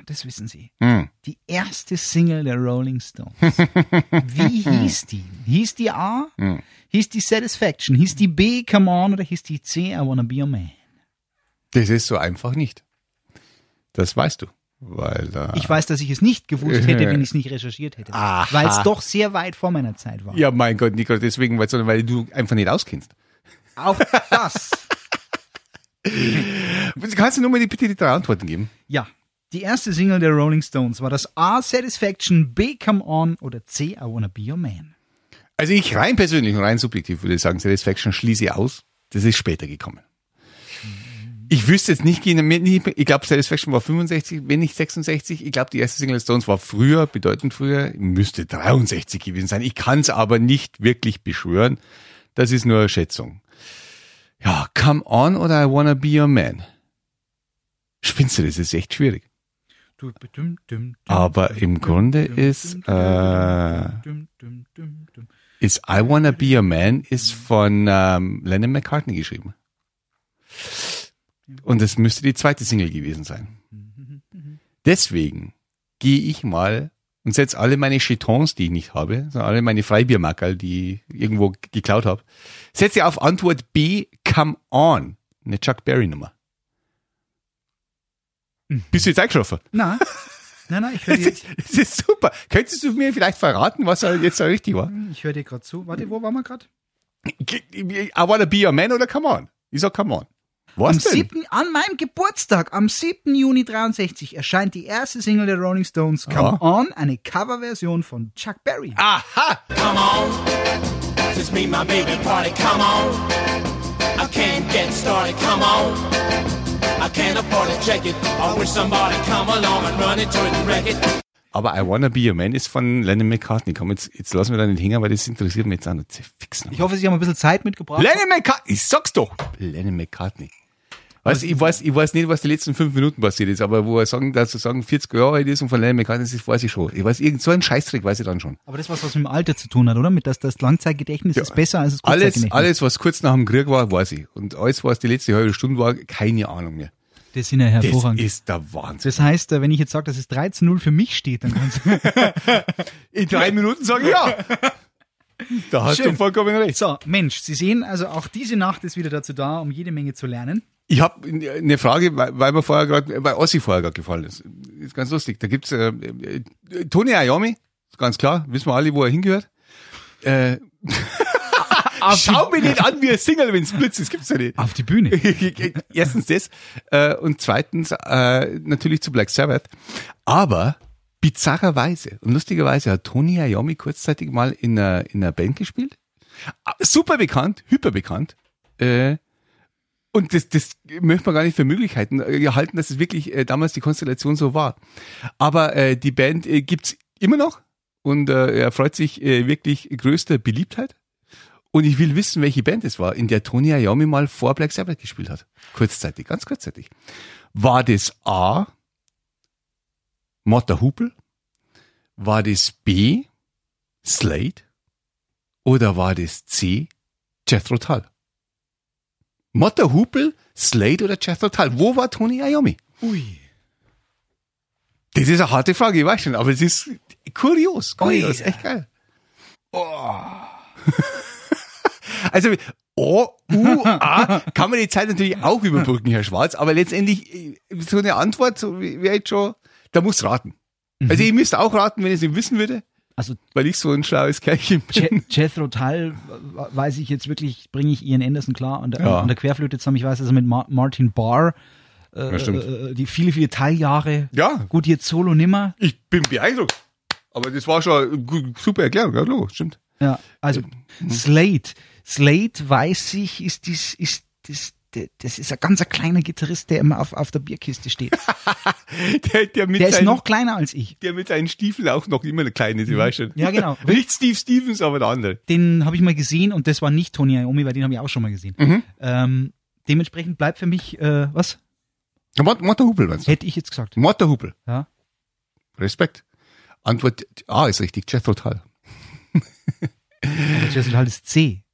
das 0.04 0.26
wissen 0.26 0.46
Sie, 0.46 0.72
Mhm. 0.80 1.08
die 1.24 1.38
erste 1.46 1.96
Single 1.96 2.44
der 2.44 2.56
Rolling 2.56 3.00
Stones. 3.00 3.32
Wie 3.40 4.60
hieß 4.62 5.06
die? 5.06 5.24
Hieß 5.46 5.74
die 5.76 5.90
A? 5.90 6.26
Mhm. 6.36 6.60
Hieß 6.88 7.08
die 7.08 7.20
Satisfaction? 7.20 7.96
Hieß 7.96 8.14
die 8.16 8.28
B, 8.28 8.62
Come 8.64 8.90
On? 8.90 9.14
Oder 9.14 9.24
hieß 9.24 9.42
die 9.44 9.62
C, 9.62 9.92
I 9.94 9.98
Wanna 10.00 10.22
Be 10.22 10.34
Your 10.36 10.46
Man? 10.46 10.70
Das 11.72 11.88
ist 11.88 12.06
so 12.06 12.16
einfach 12.16 12.54
nicht. 12.54 12.84
Das 13.92 14.16
weißt 14.16 14.42
du. 14.42 14.46
Weil 14.80 15.28
äh, 15.34 15.58
Ich 15.58 15.68
weiß, 15.68 15.86
dass 15.86 16.00
ich 16.00 16.10
es 16.10 16.22
nicht 16.22 16.48
gewusst 16.48 16.86
hätte, 16.86 17.06
wenn 17.06 17.20
ich 17.20 17.28
es 17.28 17.34
nicht 17.34 17.50
recherchiert 17.50 17.98
hätte. 17.98 18.12
Weil 18.12 18.66
es 18.66 18.82
doch 18.82 19.02
sehr 19.02 19.34
weit 19.34 19.54
vor 19.54 19.70
meiner 19.70 19.94
Zeit 19.94 20.24
war. 20.24 20.36
Ja, 20.36 20.50
mein 20.50 20.78
Gott, 20.78 20.96
gerade 20.96 21.20
deswegen, 21.20 21.58
weil, 21.58 21.68
sondern 21.68 21.86
weil 21.86 22.02
du 22.02 22.26
einfach 22.32 22.56
nicht 22.56 22.68
auskennst. 22.68 23.12
Auch 23.76 23.98
das. 24.30 24.70
Kannst 27.14 27.36
du 27.36 27.42
nur 27.42 27.50
mal 27.50 27.60
die, 27.60 27.66
bitte 27.66 27.88
die 27.88 27.94
drei 27.94 28.10
Antworten 28.10 28.46
geben? 28.46 28.70
Ja. 28.88 29.06
Die 29.52 29.62
erste 29.62 29.92
Single 29.92 30.20
der 30.20 30.30
Rolling 30.30 30.62
Stones 30.62 31.00
war 31.00 31.10
das 31.10 31.36
A, 31.36 31.60
Satisfaction, 31.60 32.54
B, 32.54 32.76
Come 32.76 33.04
On 33.04 33.34
oder 33.40 33.66
C, 33.66 33.92
I 33.92 34.00
Wanna 34.00 34.28
Be 34.28 34.42
Your 34.42 34.56
Man. 34.56 34.94
Also 35.56 35.72
ich 35.72 35.94
rein 35.94 36.16
persönlich 36.16 36.54
und 36.54 36.62
rein 36.62 36.78
subjektiv 36.78 37.22
würde 37.22 37.36
sagen, 37.38 37.58
Satisfaction 37.58 38.12
schließe 38.12 38.44
ich 38.44 38.52
aus. 38.52 38.82
Das 39.10 39.24
ist 39.24 39.36
später 39.36 39.66
gekommen. 39.66 40.00
Ich 41.52 41.66
wüsste 41.66 41.90
jetzt 41.90 42.04
nicht, 42.04 42.24
ich 42.24 43.06
glaube 43.06 43.26
Satisfaction 43.26 43.72
war 43.72 43.80
65, 43.80 44.42
wenn 44.44 44.60
nicht 44.60 44.76
66. 44.76 45.44
Ich 45.44 45.50
glaube 45.50 45.68
die 45.72 45.80
erste 45.80 45.98
Single 45.98 46.20
Stones 46.20 46.46
war 46.46 46.58
früher, 46.58 47.08
bedeutend 47.08 47.52
früher, 47.52 47.92
müsste 47.96 48.46
63 48.46 49.20
gewesen 49.20 49.48
sein. 49.48 49.60
Ich 49.60 49.74
kann 49.74 49.98
es 49.98 50.10
aber 50.10 50.38
nicht 50.38 50.80
wirklich 50.80 51.22
beschwören. 51.22 51.78
Das 52.34 52.52
ist 52.52 52.66
nur 52.66 52.78
eine 52.78 52.88
Schätzung. 52.88 53.40
Ja, 54.38 54.68
Come 54.74 55.02
On 55.04 55.34
oder 55.34 55.64
I 55.64 55.66
Wanna 55.68 55.94
Be 55.94 56.20
Your 56.20 56.28
Man? 56.28 56.62
Spinnst 58.00 58.38
du, 58.38 58.44
das 58.44 58.56
ist 58.56 58.72
echt 58.72 58.94
schwierig. 58.94 59.28
Aber 61.08 61.50
im 61.56 61.80
Grunde 61.80 62.26
ist, 62.26 62.78
äh, 62.86 63.88
ist 65.58 65.78
I 65.88 66.00
Wanna 66.00 66.30
Be 66.30 66.56
Your 66.56 66.62
Man 66.62 67.00
ist 67.00 67.32
von 67.32 67.86
ähm, 67.88 68.40
Lennon 68.44 68.70
McCartney 68.70 69.16
geschrieben. 69.16 69.52
Und 71.62 71.82
es 71.82 71.98
müsste 71.98 72.22
die 72.22 72.34
zweite 72.34 72.64
Single 72.64 72.90
gewesen 72.90 73.24
sein. 73.24 73.58
Deswegen 74.84 75.54
gehe 75.98 76.20
ich 76.20 76.42
mal 76.44 76.90
und 77.24 77.34
setze 77.34 77.58
alle 77.58 77.76
meine 77.76 77.98
Chetons, 77.98 78.54
die 78.54 78.64
ich 78.64 78.70
nicht 78.70 78.94
habe, 78.94 79.28
sondern 79.30 79.48
alle 79.50 79.62
meine 79.62 79.82
Freibiermackerl, 79.82 80.56
die 80.56 81.02
ich 81.08 81.20
irgendwo 81.20 81.52
geklaut 81.72 82.06
habe, 82.06 82.22
setze 82.72 83.04
auf 83.04 83.20
Antwort 83.20 83.72
B, 83.72 84.06
Come 84.24 84.56
On, 84.70 85.16
eine 85.44 85.60
Chuck 85.60 85.84
Berry 85.84 86.06
Nummer. 86.06 86.32
Bist 88.90 89.06
du 89.06 89.10
jetzt 89.10 89.18
eingeschlafen? 89.18 89.58
Nein. 89.72 89.98
Nein, 90.68 90.82
nein, 90.82 90.94
ich 90.94 91.06
höre 91.06 91.18
ist, 91.18 91.44
das 91.56 91.72
ist 91.72 92.06
super. 92.06 92.30
Könntest 92.48 92.82
du 92.84 92.92
mir 92.92 93.12
vielleicht 93.12 93.38
verraten, 93.38 93.84
was 93.86 94.02
jetzt 94.02 94.38
da 94.38 94.44
richtig 94.44 94.74
war? 94.74 94.90
Ich 95.10 95.24
höre 95.24 95.32
dir 95.32 95.42
gerade 95.42 95.62
zu. 95.62 95.86
Warte, 95.86 96.08
wo 96.08 96.22
waren 96.22 96.32
wir 96.32 96.44
gerade? 96.44 96.66
I 97.26 98.10
wanna 98.16 98.44
be 98.44 98.66
a 98.66 98.72
man 98.72 98.92
oder 98.92 99.06
come 99.06 99.26
on? 99.26 99.48
Ich 99.70 99.80
sag 99.80 99.92
come 99.92 100.14
on. 100.14 100.26
Was 100.80 100.96
Am 100.96 101.02
denn? 101.12 101.12
7., 101.12 101.44
an 101.50 101.72
meinem 101.72 101.96
Geburtstag, 101.98 102.72
am 102.72 102.88
7. 102.88 103.34
Juni 103.34 103.64
63, 103.64 104.36
erscheint 104.36 104.74
die 104.74 104.86
erste 104.86 105.20
Single 105.20 105.46
der 105.46 105.56
Rolling 105.58 105.84
Stones, 105.84 106.24
Come 106.26 106.58
Ah. 106.60 106.78
On, 106.80 106.92
eine 106.94 107.18
Coverversion 107.18 108.02
von 108.02 108.32
Chuck 108.34 108.56
Berry. 108.64 108.94
Aha! 108.96 109.58
Come 109.76 109.98
on, 109.98 110.30
it's 111.36 111.52
me, 111.52 111.66
my 111.66 111.84
baby 111.84 112.16
party. 112.24 112.50
Come 112.56 112.80
on, 112.82 113.14
I 114.18 114.26
can't 114.32 114.66
get 114.72 114.92
started. 114.92 115.34
Come 115.40 115.62
on, 115.62 115.92
I 117.02 117.08
can't 117.12 117.38
afford 117.38 117.68
to 117.68 117.78
check 117.84 118.04
it. 118.06 118.14
I 118.40 118.58
wish 118.58 118.70
somebody 118.70 119.16
come 119.26 119.48
along 119.50 119.84
and 119.84 120.00
run 120.00 120.18
into 120.18 120.38
it 120.38 120.52
and 120.54 120.66
wreck 120.66 120.86
it. 120.86 120.96
Aber 121.52 121.74
I 121.74 121.82
wanna 121.86 122.08
be 122.08 122.30
a 122.30 122.34
man 122.34 122.52
ist 122.54 122.68
von 122.68 123.02
Lennon 123.02 123.28
McCartney. 123.28 123.74
Komm, 123.74 123.90
jetzt, 123.90 124.10
jetzt 124.14 124.32
lassen 124.34 124.52
wir 124.52 124.58
da 124.58 124.66
nicht 124.66 124.80
hängen, 124.80 125.02
weil 125.02 125.08
das 125.10 125.26
interessiert 125.26 125.66
mich 125.66 125.78
jetzt 125.80 125.88
auch 125.88 125.94
noch. 125.94 126.04
Fix 126.38 126.64
noch. 126.64 126.72
Ich 126.72 126.80
hoffe, 126.80 126.96
Sie 126.96 127.06
haben 127.06 127.14
ein 127.14 127.18
bisschen 127.18 127.34
Zeit 127.36 127.64
mitgebracht. 127.64 128.00
Lennon 128.02 128.28
McCartney, 128.28 128.72
ich 128.74 128.82
sag's 128.84 129.12
doch. 129.12 129.34
Lennon 129.58 129.96
McCartney. 129.96 130.50
Weißt, 131.22 131.42
ich 131.42 131.60
weiß, 131.60 131.82
ich 131.82 131.94
weiß 131.94 132.14
nicht, 132.14 132.28
was 132.28 132.40
die 132.40 132.48
letzten 132.48 132.74
fünf 132.74 132.94
Minuten 132.94 133.20
passiert 133.20 133.50
ist, 133.50 133.60
aber 133.60 133.84
wo 133.84 133.98
er 133.98 134.06
sagen, 134.06 134.32
dass 134.32 134.54
er 134.54 134.60
sagen, 134.60 134.82
40 134.82 135.12
Jahre 135.12 135.34
alt 135.36 135.48
ist 135.48 135.60
und 135.60 135.68
von 135.68 135.78
Lennon 135.80 135.96
McCartney 135.96 136.24
ist, 136.24 136.32
das 136.34 136.48
weiß 136.48 136.62
ich 136.62 136.72
schon. 136.72 136.90
Ich 136.96 137.04
weiß, 137.04 137.20
irgend 137.20 137.42
so 137.42 137.50
einen 137.50 137.60
Scheißtrick 137.60 138.02
weiß 138.02 138.20
ich 138.20 138.26
dann 138.26 138.40
schon. 138.40 138.56
Aber 138.64 138.78
das 138.78 138.88
was, 138.88 139.04
was 139.04 139.14
mit 139.14 139.24
dem 139.24 139.26
Alter 139.26 139.54
zu 139.54 139.68
tun 139.68 139.90
hat, 139.90 139.98
oder? 139.98 140.08
Mit 140.08 140.26
das, 140.26 140.38
das 140.38 140.58
Langzeitgedächtnis 140.60 141.36
ist 141.36 141.54
besser 141.54 141.80
als 141.80 141.92
das 141.92 142.04
Alles, 142.04 142.22
Kurzzeitgedächtnis. 142.22 142.52
alles, 142.52 142.82
was 142.82 142.98
kurz 142.98 143.22
nach 143.22 143.34
dem 143.34 143.44
Krieg 143.44 143.66
war, 143.66 143.92
weiß 143.92 144.12
ich. 144.12 144.26
Und 144.34 144.54
alles, 144.54 144.82
was 144.82 144.98
die 144.98 145.08
letzte 145.08 145.34
halbe 145.34 145.52
Stunde 145.52 145.78
war, 145.78 145.92
keine 145.94 146.48
Ahnung 146.48 146.76
mehr. 146.76 146.90
Das 147.34 147.48
sind 147.50 147.60
ja 147.60 147.66
Das 147.70 147.84
hervorragend. 147.84 148.20
ist 148.20 148.48
der 148.48 148.72
Wahnsinn. 148.72 149.08
Das 149.10 149.20
heißt, 149.20 149.52
äh, 149.52 149.60
wenn 149.60 149.70
ich 149.70 149.78
jetzt 149.78 149.92
sage, 149.92 150.04
dass 150.06 150.16
es 150.16 150.28
13-0 150.30 150.78
für 150.80 150.90
mich 150.90 151.16
steht, 151.16 151.44
dann 151.44 151.54
kannst 151.54 151.80
du. 151.84 152.00
In 153.12 153.28
drei 153.28 153.52
Minuten 153.52 153.84
sage 153.84 154.04
ich 154.04 154.10
ja. 154.10 154.34
Da 155.70 155.84
hast 155.84 155.96
Schön. 155.98 156.10
du 156.12 156.16
vollkommen 156.16 156.54
recht. 156.56 156.76
So, 156.76 156.98
Mensch, 157.06 157.40
Sie 157.40 157.54
sehen, 157.54 157.82
also 157.82 158.08
auch 158.08 158.26
diese 158.26 158.56
Nacht 158.56 158.84
ist 158.84 158.96
wieder 158.96 159.10
dazu 159.10 159.32
da, 159.32 159.58
um 159.60 159.70
jede 159.70 159.92
Menge 159.92 160.12
zu 160.14 160.26
lernen. 160.26 160.62
Ich 160.90 161.00
habe 161.00 161.28
eine 161.28 161.78
Frage, 161.78 162.16
weil 162.16 162.50
mir 162.50 162.64
vorher 162.64 162.84
gerade, 162.88 163.22
weil 163.22 163.34
Ossi 163.34 163.60
vorher 163.60 163.80
gerade 163.80 163.94
gefallen 163.94 164.24
ist. 164.24 164.42
Ist 164.80 164.92
ganz 164.92 165.08
lustig. 165.10 165.38
Da 165.38 165.46
gibt's 165.46 165.70
äh, 165.70 165.90
äh, 165.90 166.42
Tony 166.90 167.12
ist 167.12 167.96
ganz 167.96 168.18
klar, 168.18 168.44
wissen 168.48 168.66
wir 168.66 168.74
alle, 168.74 168.92
wo 168.92 169.04
er 169.04 169.10
hingehört. 169.10 169.48
Äh, 170.22 170.56
schau 172.16 172.50
mir 172.50 172.60
nicht 172.60 172.84
an 172.84 173.00
wie 173.00 173.08
ein 173.08 173.18
Single, 173.18 173.52
wenn's 173.52 173.72
blitzt, 173.72 174.00
das 174.00 174.10
gibt's 174.10 174.30
ja 174.30 174.38
nicht. 174.38 174.58
Auf 174.58 174.74
die 174.74 174.82
Bühne. 174.82 175.10
Erstens 175.94 176.26
das 176.26 176.50
äh, 176.90 177.14
und 177.14 177.40
zweitens 177.40 177.92
äh, 177.92 178.58
natürlich 178.64 179.00
zu 179.00 179.12
Black 179.12 179.30
Sabbath. 179.30 179.68
Aber 180.24 180.76
bizarrerweise 181.20 182.18
und 182.20 182.32
lustigerweise 182.32 182.90
hat 182.90 183.04
Tony 183.04 183.38
Iommi 183.38 183.76
kurzzeitig 183.76 184.32
mal 184.32 184.50
in 184.50 184.76
einer, 184.76 185.08
in 185.08 185.22
einer 185.22 185.30
Band 185.30 185.54
gespielt. 185.54 185.94
Ah, 186.64 186.74
Super 186.80 187.16
bekannt, 187.16 187.62
hyper 187.68 187.92
bekannt. 187.92 188.34
Äh, 188.78 189.18
und 190.12 190.34
das, 190.34 190.48
das 190.48 190.70
möchte 191.00 191.26
man 191.26 191.34
gar 191.34 191.44
nicht 191.44 191.56
für 191.56 191.64
Möglichkeiten 191.64 192.20
äh, 192.20 192.46
halten, 192.48 192.76
dass 192.76 192.90
es 192.90 192.98
wirklich 192.98 193.34
äh, 193.34 193.44
damals 193.44 193.72
die 193.72 193.80
Konstellation 193.80 194.36
so 194.36 194.54
war. 194.54 194.76
Aber 195.38 195.76
äh, 195.76 195.96
die 195.96 196.10
Band 196.10 196.46
äh, 196.46 196.62
gibt's 196.62 196.96
immer 197.18 197.36
noch 197.36 197.60
und 198.02 198.28
äh, 198.28 198.58
er 198.58 198.72
freut 198.72 198.96
sich 198.96 199.22
äh, 199.22 199.46
wirklich 199.46 199.88
größter 199.90 200.38
Beliebtheit. 200.38 200.96
Und 201.72 201.84
ich 201.84 201.98
will 202.00 202.16
wissen, 202.16 202.42
welche 202.42 202.64
Band 202.64 202.82
es 202.82 202.98
war, 202.98 203.14
in 203.14 203.28
der 203.28 203.44
Tony 203.44 203.70
Iommi 203.70 204.06
mal 204.06 204.26
vor 204.26 204.54
Black 204.56 204.72
Sabbath 204.72 204.98
gespielt 204.98 205.30
hat. 205.30 205.46
Kurzzeitig, 205.74 206.26
ganz 206.26 206.44
kurzzeitig. 206.44 206.90
War 207.52 207.84
das 207.84 208.12
A, 208.24 208.66
Motta 210.42 210.80
Hupel? 210.80 211.12
War 212.16 212.42
das 212.42 212.72
B, 212.72 213.24
Slade? 214.04 214.62
Oder 215.62 215.96
war 215.96 216.16
das 216.16 216.44
C, 216.46 216.88
Jethro 217.48 217.78
Tull? 217.78 218.04
Motta 219.52 219.92
Hupel, 219.92 220.34
Slade 220.56 221.04
oder 221.04 221.16
Jethro 221.20 221.48
Tull? 221.48 221.78
Wo 221.78 221.96
war 221.96 222.10
Tony 222.10 222.40
Iommi? 222.40 222.76
Ui. 223.02 223.38
Das 225.14 225.28
ist 225.28 225.40
eine 225.40 225.50
harte 225.50 225.74
Frage, 225.74 225.98
ich 225.98 226.04
weiß 226.04 226.22
schon, 226.22 226.34
aber 226.36 226.50
es 226.50 226.60
ist 226.60 226.90
kurios, 227.34 227.96
kurios, 227.96 228.40
Ui. 228.40 228.46
echt 228.46 228.62
geil. 228.62 228.88
Also, 232.32 232.50
O, 232.96 233.28
U, 233.50 233.82
A, 233.84 234.40
kann 234.54 234.70
man 234.70 234.78
die 234.78 234.88
Zeit 234.88 235.08
natürlich 235.08 235.42
auch 235.42 235.62
überbrücken, 235.62 236.10
Herr 236.10 236.24
Schwarz, 236.24 236.54
aber 236.54 236.74
letztendlich, 236.74 237.34
äh, 237.34 237.56
so 237.78 237.98
eine 237.98 238.14
Antwort, 238.16 238.58
so 238.58 238.80
wäre 238.80 239.14
jetzt 239.14 239.28
schon, 239.30 239.54
da 239.92 240.00
muss 240.00 240.22
raten. 240.22 240.54
Also, 241.08 241.22
ihr 241.22 241.32
müsst 241.32 241.54
auch 241.54 241.72
raten, 241.72 242.02
wenn 242.02 242.10
ihr 242.10 242.16
es 242.16 242.20
nicht 242.20 242.34
wissen 242.34 242.58
würde, 242.58 242.82
Also 243.20 243.34
weil 243.54 243.66
ich 243.66 243.76
so 243.76 243.90
ein 243.92 244.02
schlaues 244.02 244.40
Kerlchen 244.40 244.80
bin. 244.80 245.02
Je- 245.02 245.22
Jethro 245.28 245.68
Tull 245.68 246.14
w- 246.14 246.76
weiß 246.76 246.96
ich 246.98 247.08
jetzt 247.10 247.28
wirklich, 247.28 247.70
bringe 247.70 247.92
ich 247.92 248.02
Ian 248.04 248.22
Anderson 248.22 248.54
klar 248.54 248.82
an 248.82 248.90
der, 248.92 249.00
Ja. 249.02 249.20
an 249.20 249.28
der 249.28 249.36
Querflöte 249.36 249.78
zusammen. 249.78 249.98
Ich 249.98 250.04
weiß, 250.04 250.18
dass 250.18 250.26
er 250.28 250.32
mit 250.32 250.46
Mar 250.46 250.64
Martin 250.70 251.12
Barr 251.12 251.54
Ja, 252.16 252.38
stimmt. 252.38 252.64
äh, 252.64 252.94
die 252.94 253.04
viele, 253.06 253.30
viele 253.32 253.48
Teiljahre. 253.50 254.28
Ja. 254.32 254.64
Gut, 254.68 254.86
jetzt 254.86 255.06
solo 255.06 255.34
nimmer. 255.34 255.74
Ich 255.78 256.00
bin 256.08 256.22
beeindruckt. 256.22 256.74
Aber 257.32 257.50
das 257.50 257.68
war 257.68 257.82
schon 257.82 258.26
eine 258.28 258.52
super 258.58 258.82
Erklärung, 258.84 259.14
ja, 259.14 259.20
logo, 259.20 259.48
stimmt. 259.48 259.78
Ja, 260.00 260.18
also 260.40 260.62
Mhm. 261.00 261.10
Slade. 261.10 261.68
Slade 262.06 262.52
weiß 262.68 263.14
ich, 263.14 263.44
ist 263.44 263.66
dies, 263.66 263.94
ist 263.94 264.24
das, 264.48 264.72
das 265.18 265.38
ist 265.38 265.52
ein 265.52 265.58
ganz 265.60 265.80
ein 265.80 265.88
kleiner 265.88 266.20
Gitarrist, 266.20 266.70
der 266.70 266.80
immer 266.80 266.98
auf, 267.00 267.12
auf 267.12 267.30
der 267.30 267.38
Bierkiste 267.38 267.90
steht. 267.90 268.16
Der, 269.32 269.46
der, 269.46 269.66
mit 269.68 269.80
Der 269.80 269.88
ist 269.88 269.96
seinen, 269.96 270.04
noch 270.06 270.24
kleiner 270.24 270.56
als 270.56 270.74
ich. 270.74 270.98
der 270.98 271.12
mit 271.12 271.28
seinen 271.28 271.46
Stiefeln 271.46 271.88
auch 271.88 272.08
noch 272.08 272.24
immer 272.24 272.40
eine 272.40 272.50
kleine, 272.50 272.84
Sie 272.86 272.96
weiß 272.96 273.14
schon. 273.14 273.32
Ja, 273.36 273.50
genau. 273.52 273.78
Nicht 273.86 274.10
Steve 274.10 274.34
Stevens, 274.34 274.82
aber 274.82 274.98
der 274.98 275.08
andere. 275.08 275.36
Den 275.48 275.84
habe 275.84 275.94
ich 275.94 276.02
mal 276.02 276.14
gesehen 276.14 276.52
und 276.52 276.66
das 276.66 276.82
war 276.82 276.90
nicht 276.90 277.14
Tony 277.14 277.36
Iommi, 277.40 277.64
weil 277.64 277.72
den 277.72 277.84
habe 277.84 277.94
ich 277.94 278.00
auch 278.00 278.08
schon 278.08 278.22
mal 278.22 278.30
gesehen. 278.32 278.54
Mhm. 278.58 278.82
Ähm, 278.98 279.52
dementsprechend 279.88 280.38
bleibt 280.38 280.58
für 280.58 280.66
mich, 280.66 280.98
äh, 281.00 281.32
was 281.32 281.58
Mott- 282.38 282.62
Motta 282.62 282.82
Hupel 282.84 283.06
meinst 283.06 283.26
du? 283.28 283.30
hätte 283.32 283.46
ich 283.46 283.54
jetzt 283.56 283.70
gesagt? 283.70 283.96
Motta 283.96 284.26
Hupel. 284.26 284.54
Ja. 284.66 284.88
Respekt. 285.78 286.24
Antwort 286.82 287.26
A 287.46 287.66
ist 287.68 287.80
richtig, 287.80 288.10
Jethro 288.10 288.34
Tull. 288.34 288.60
Jethro 290.74 290.90
Tull 290.90 291.06
ist 291.06 291.26
C. 291.26 291.64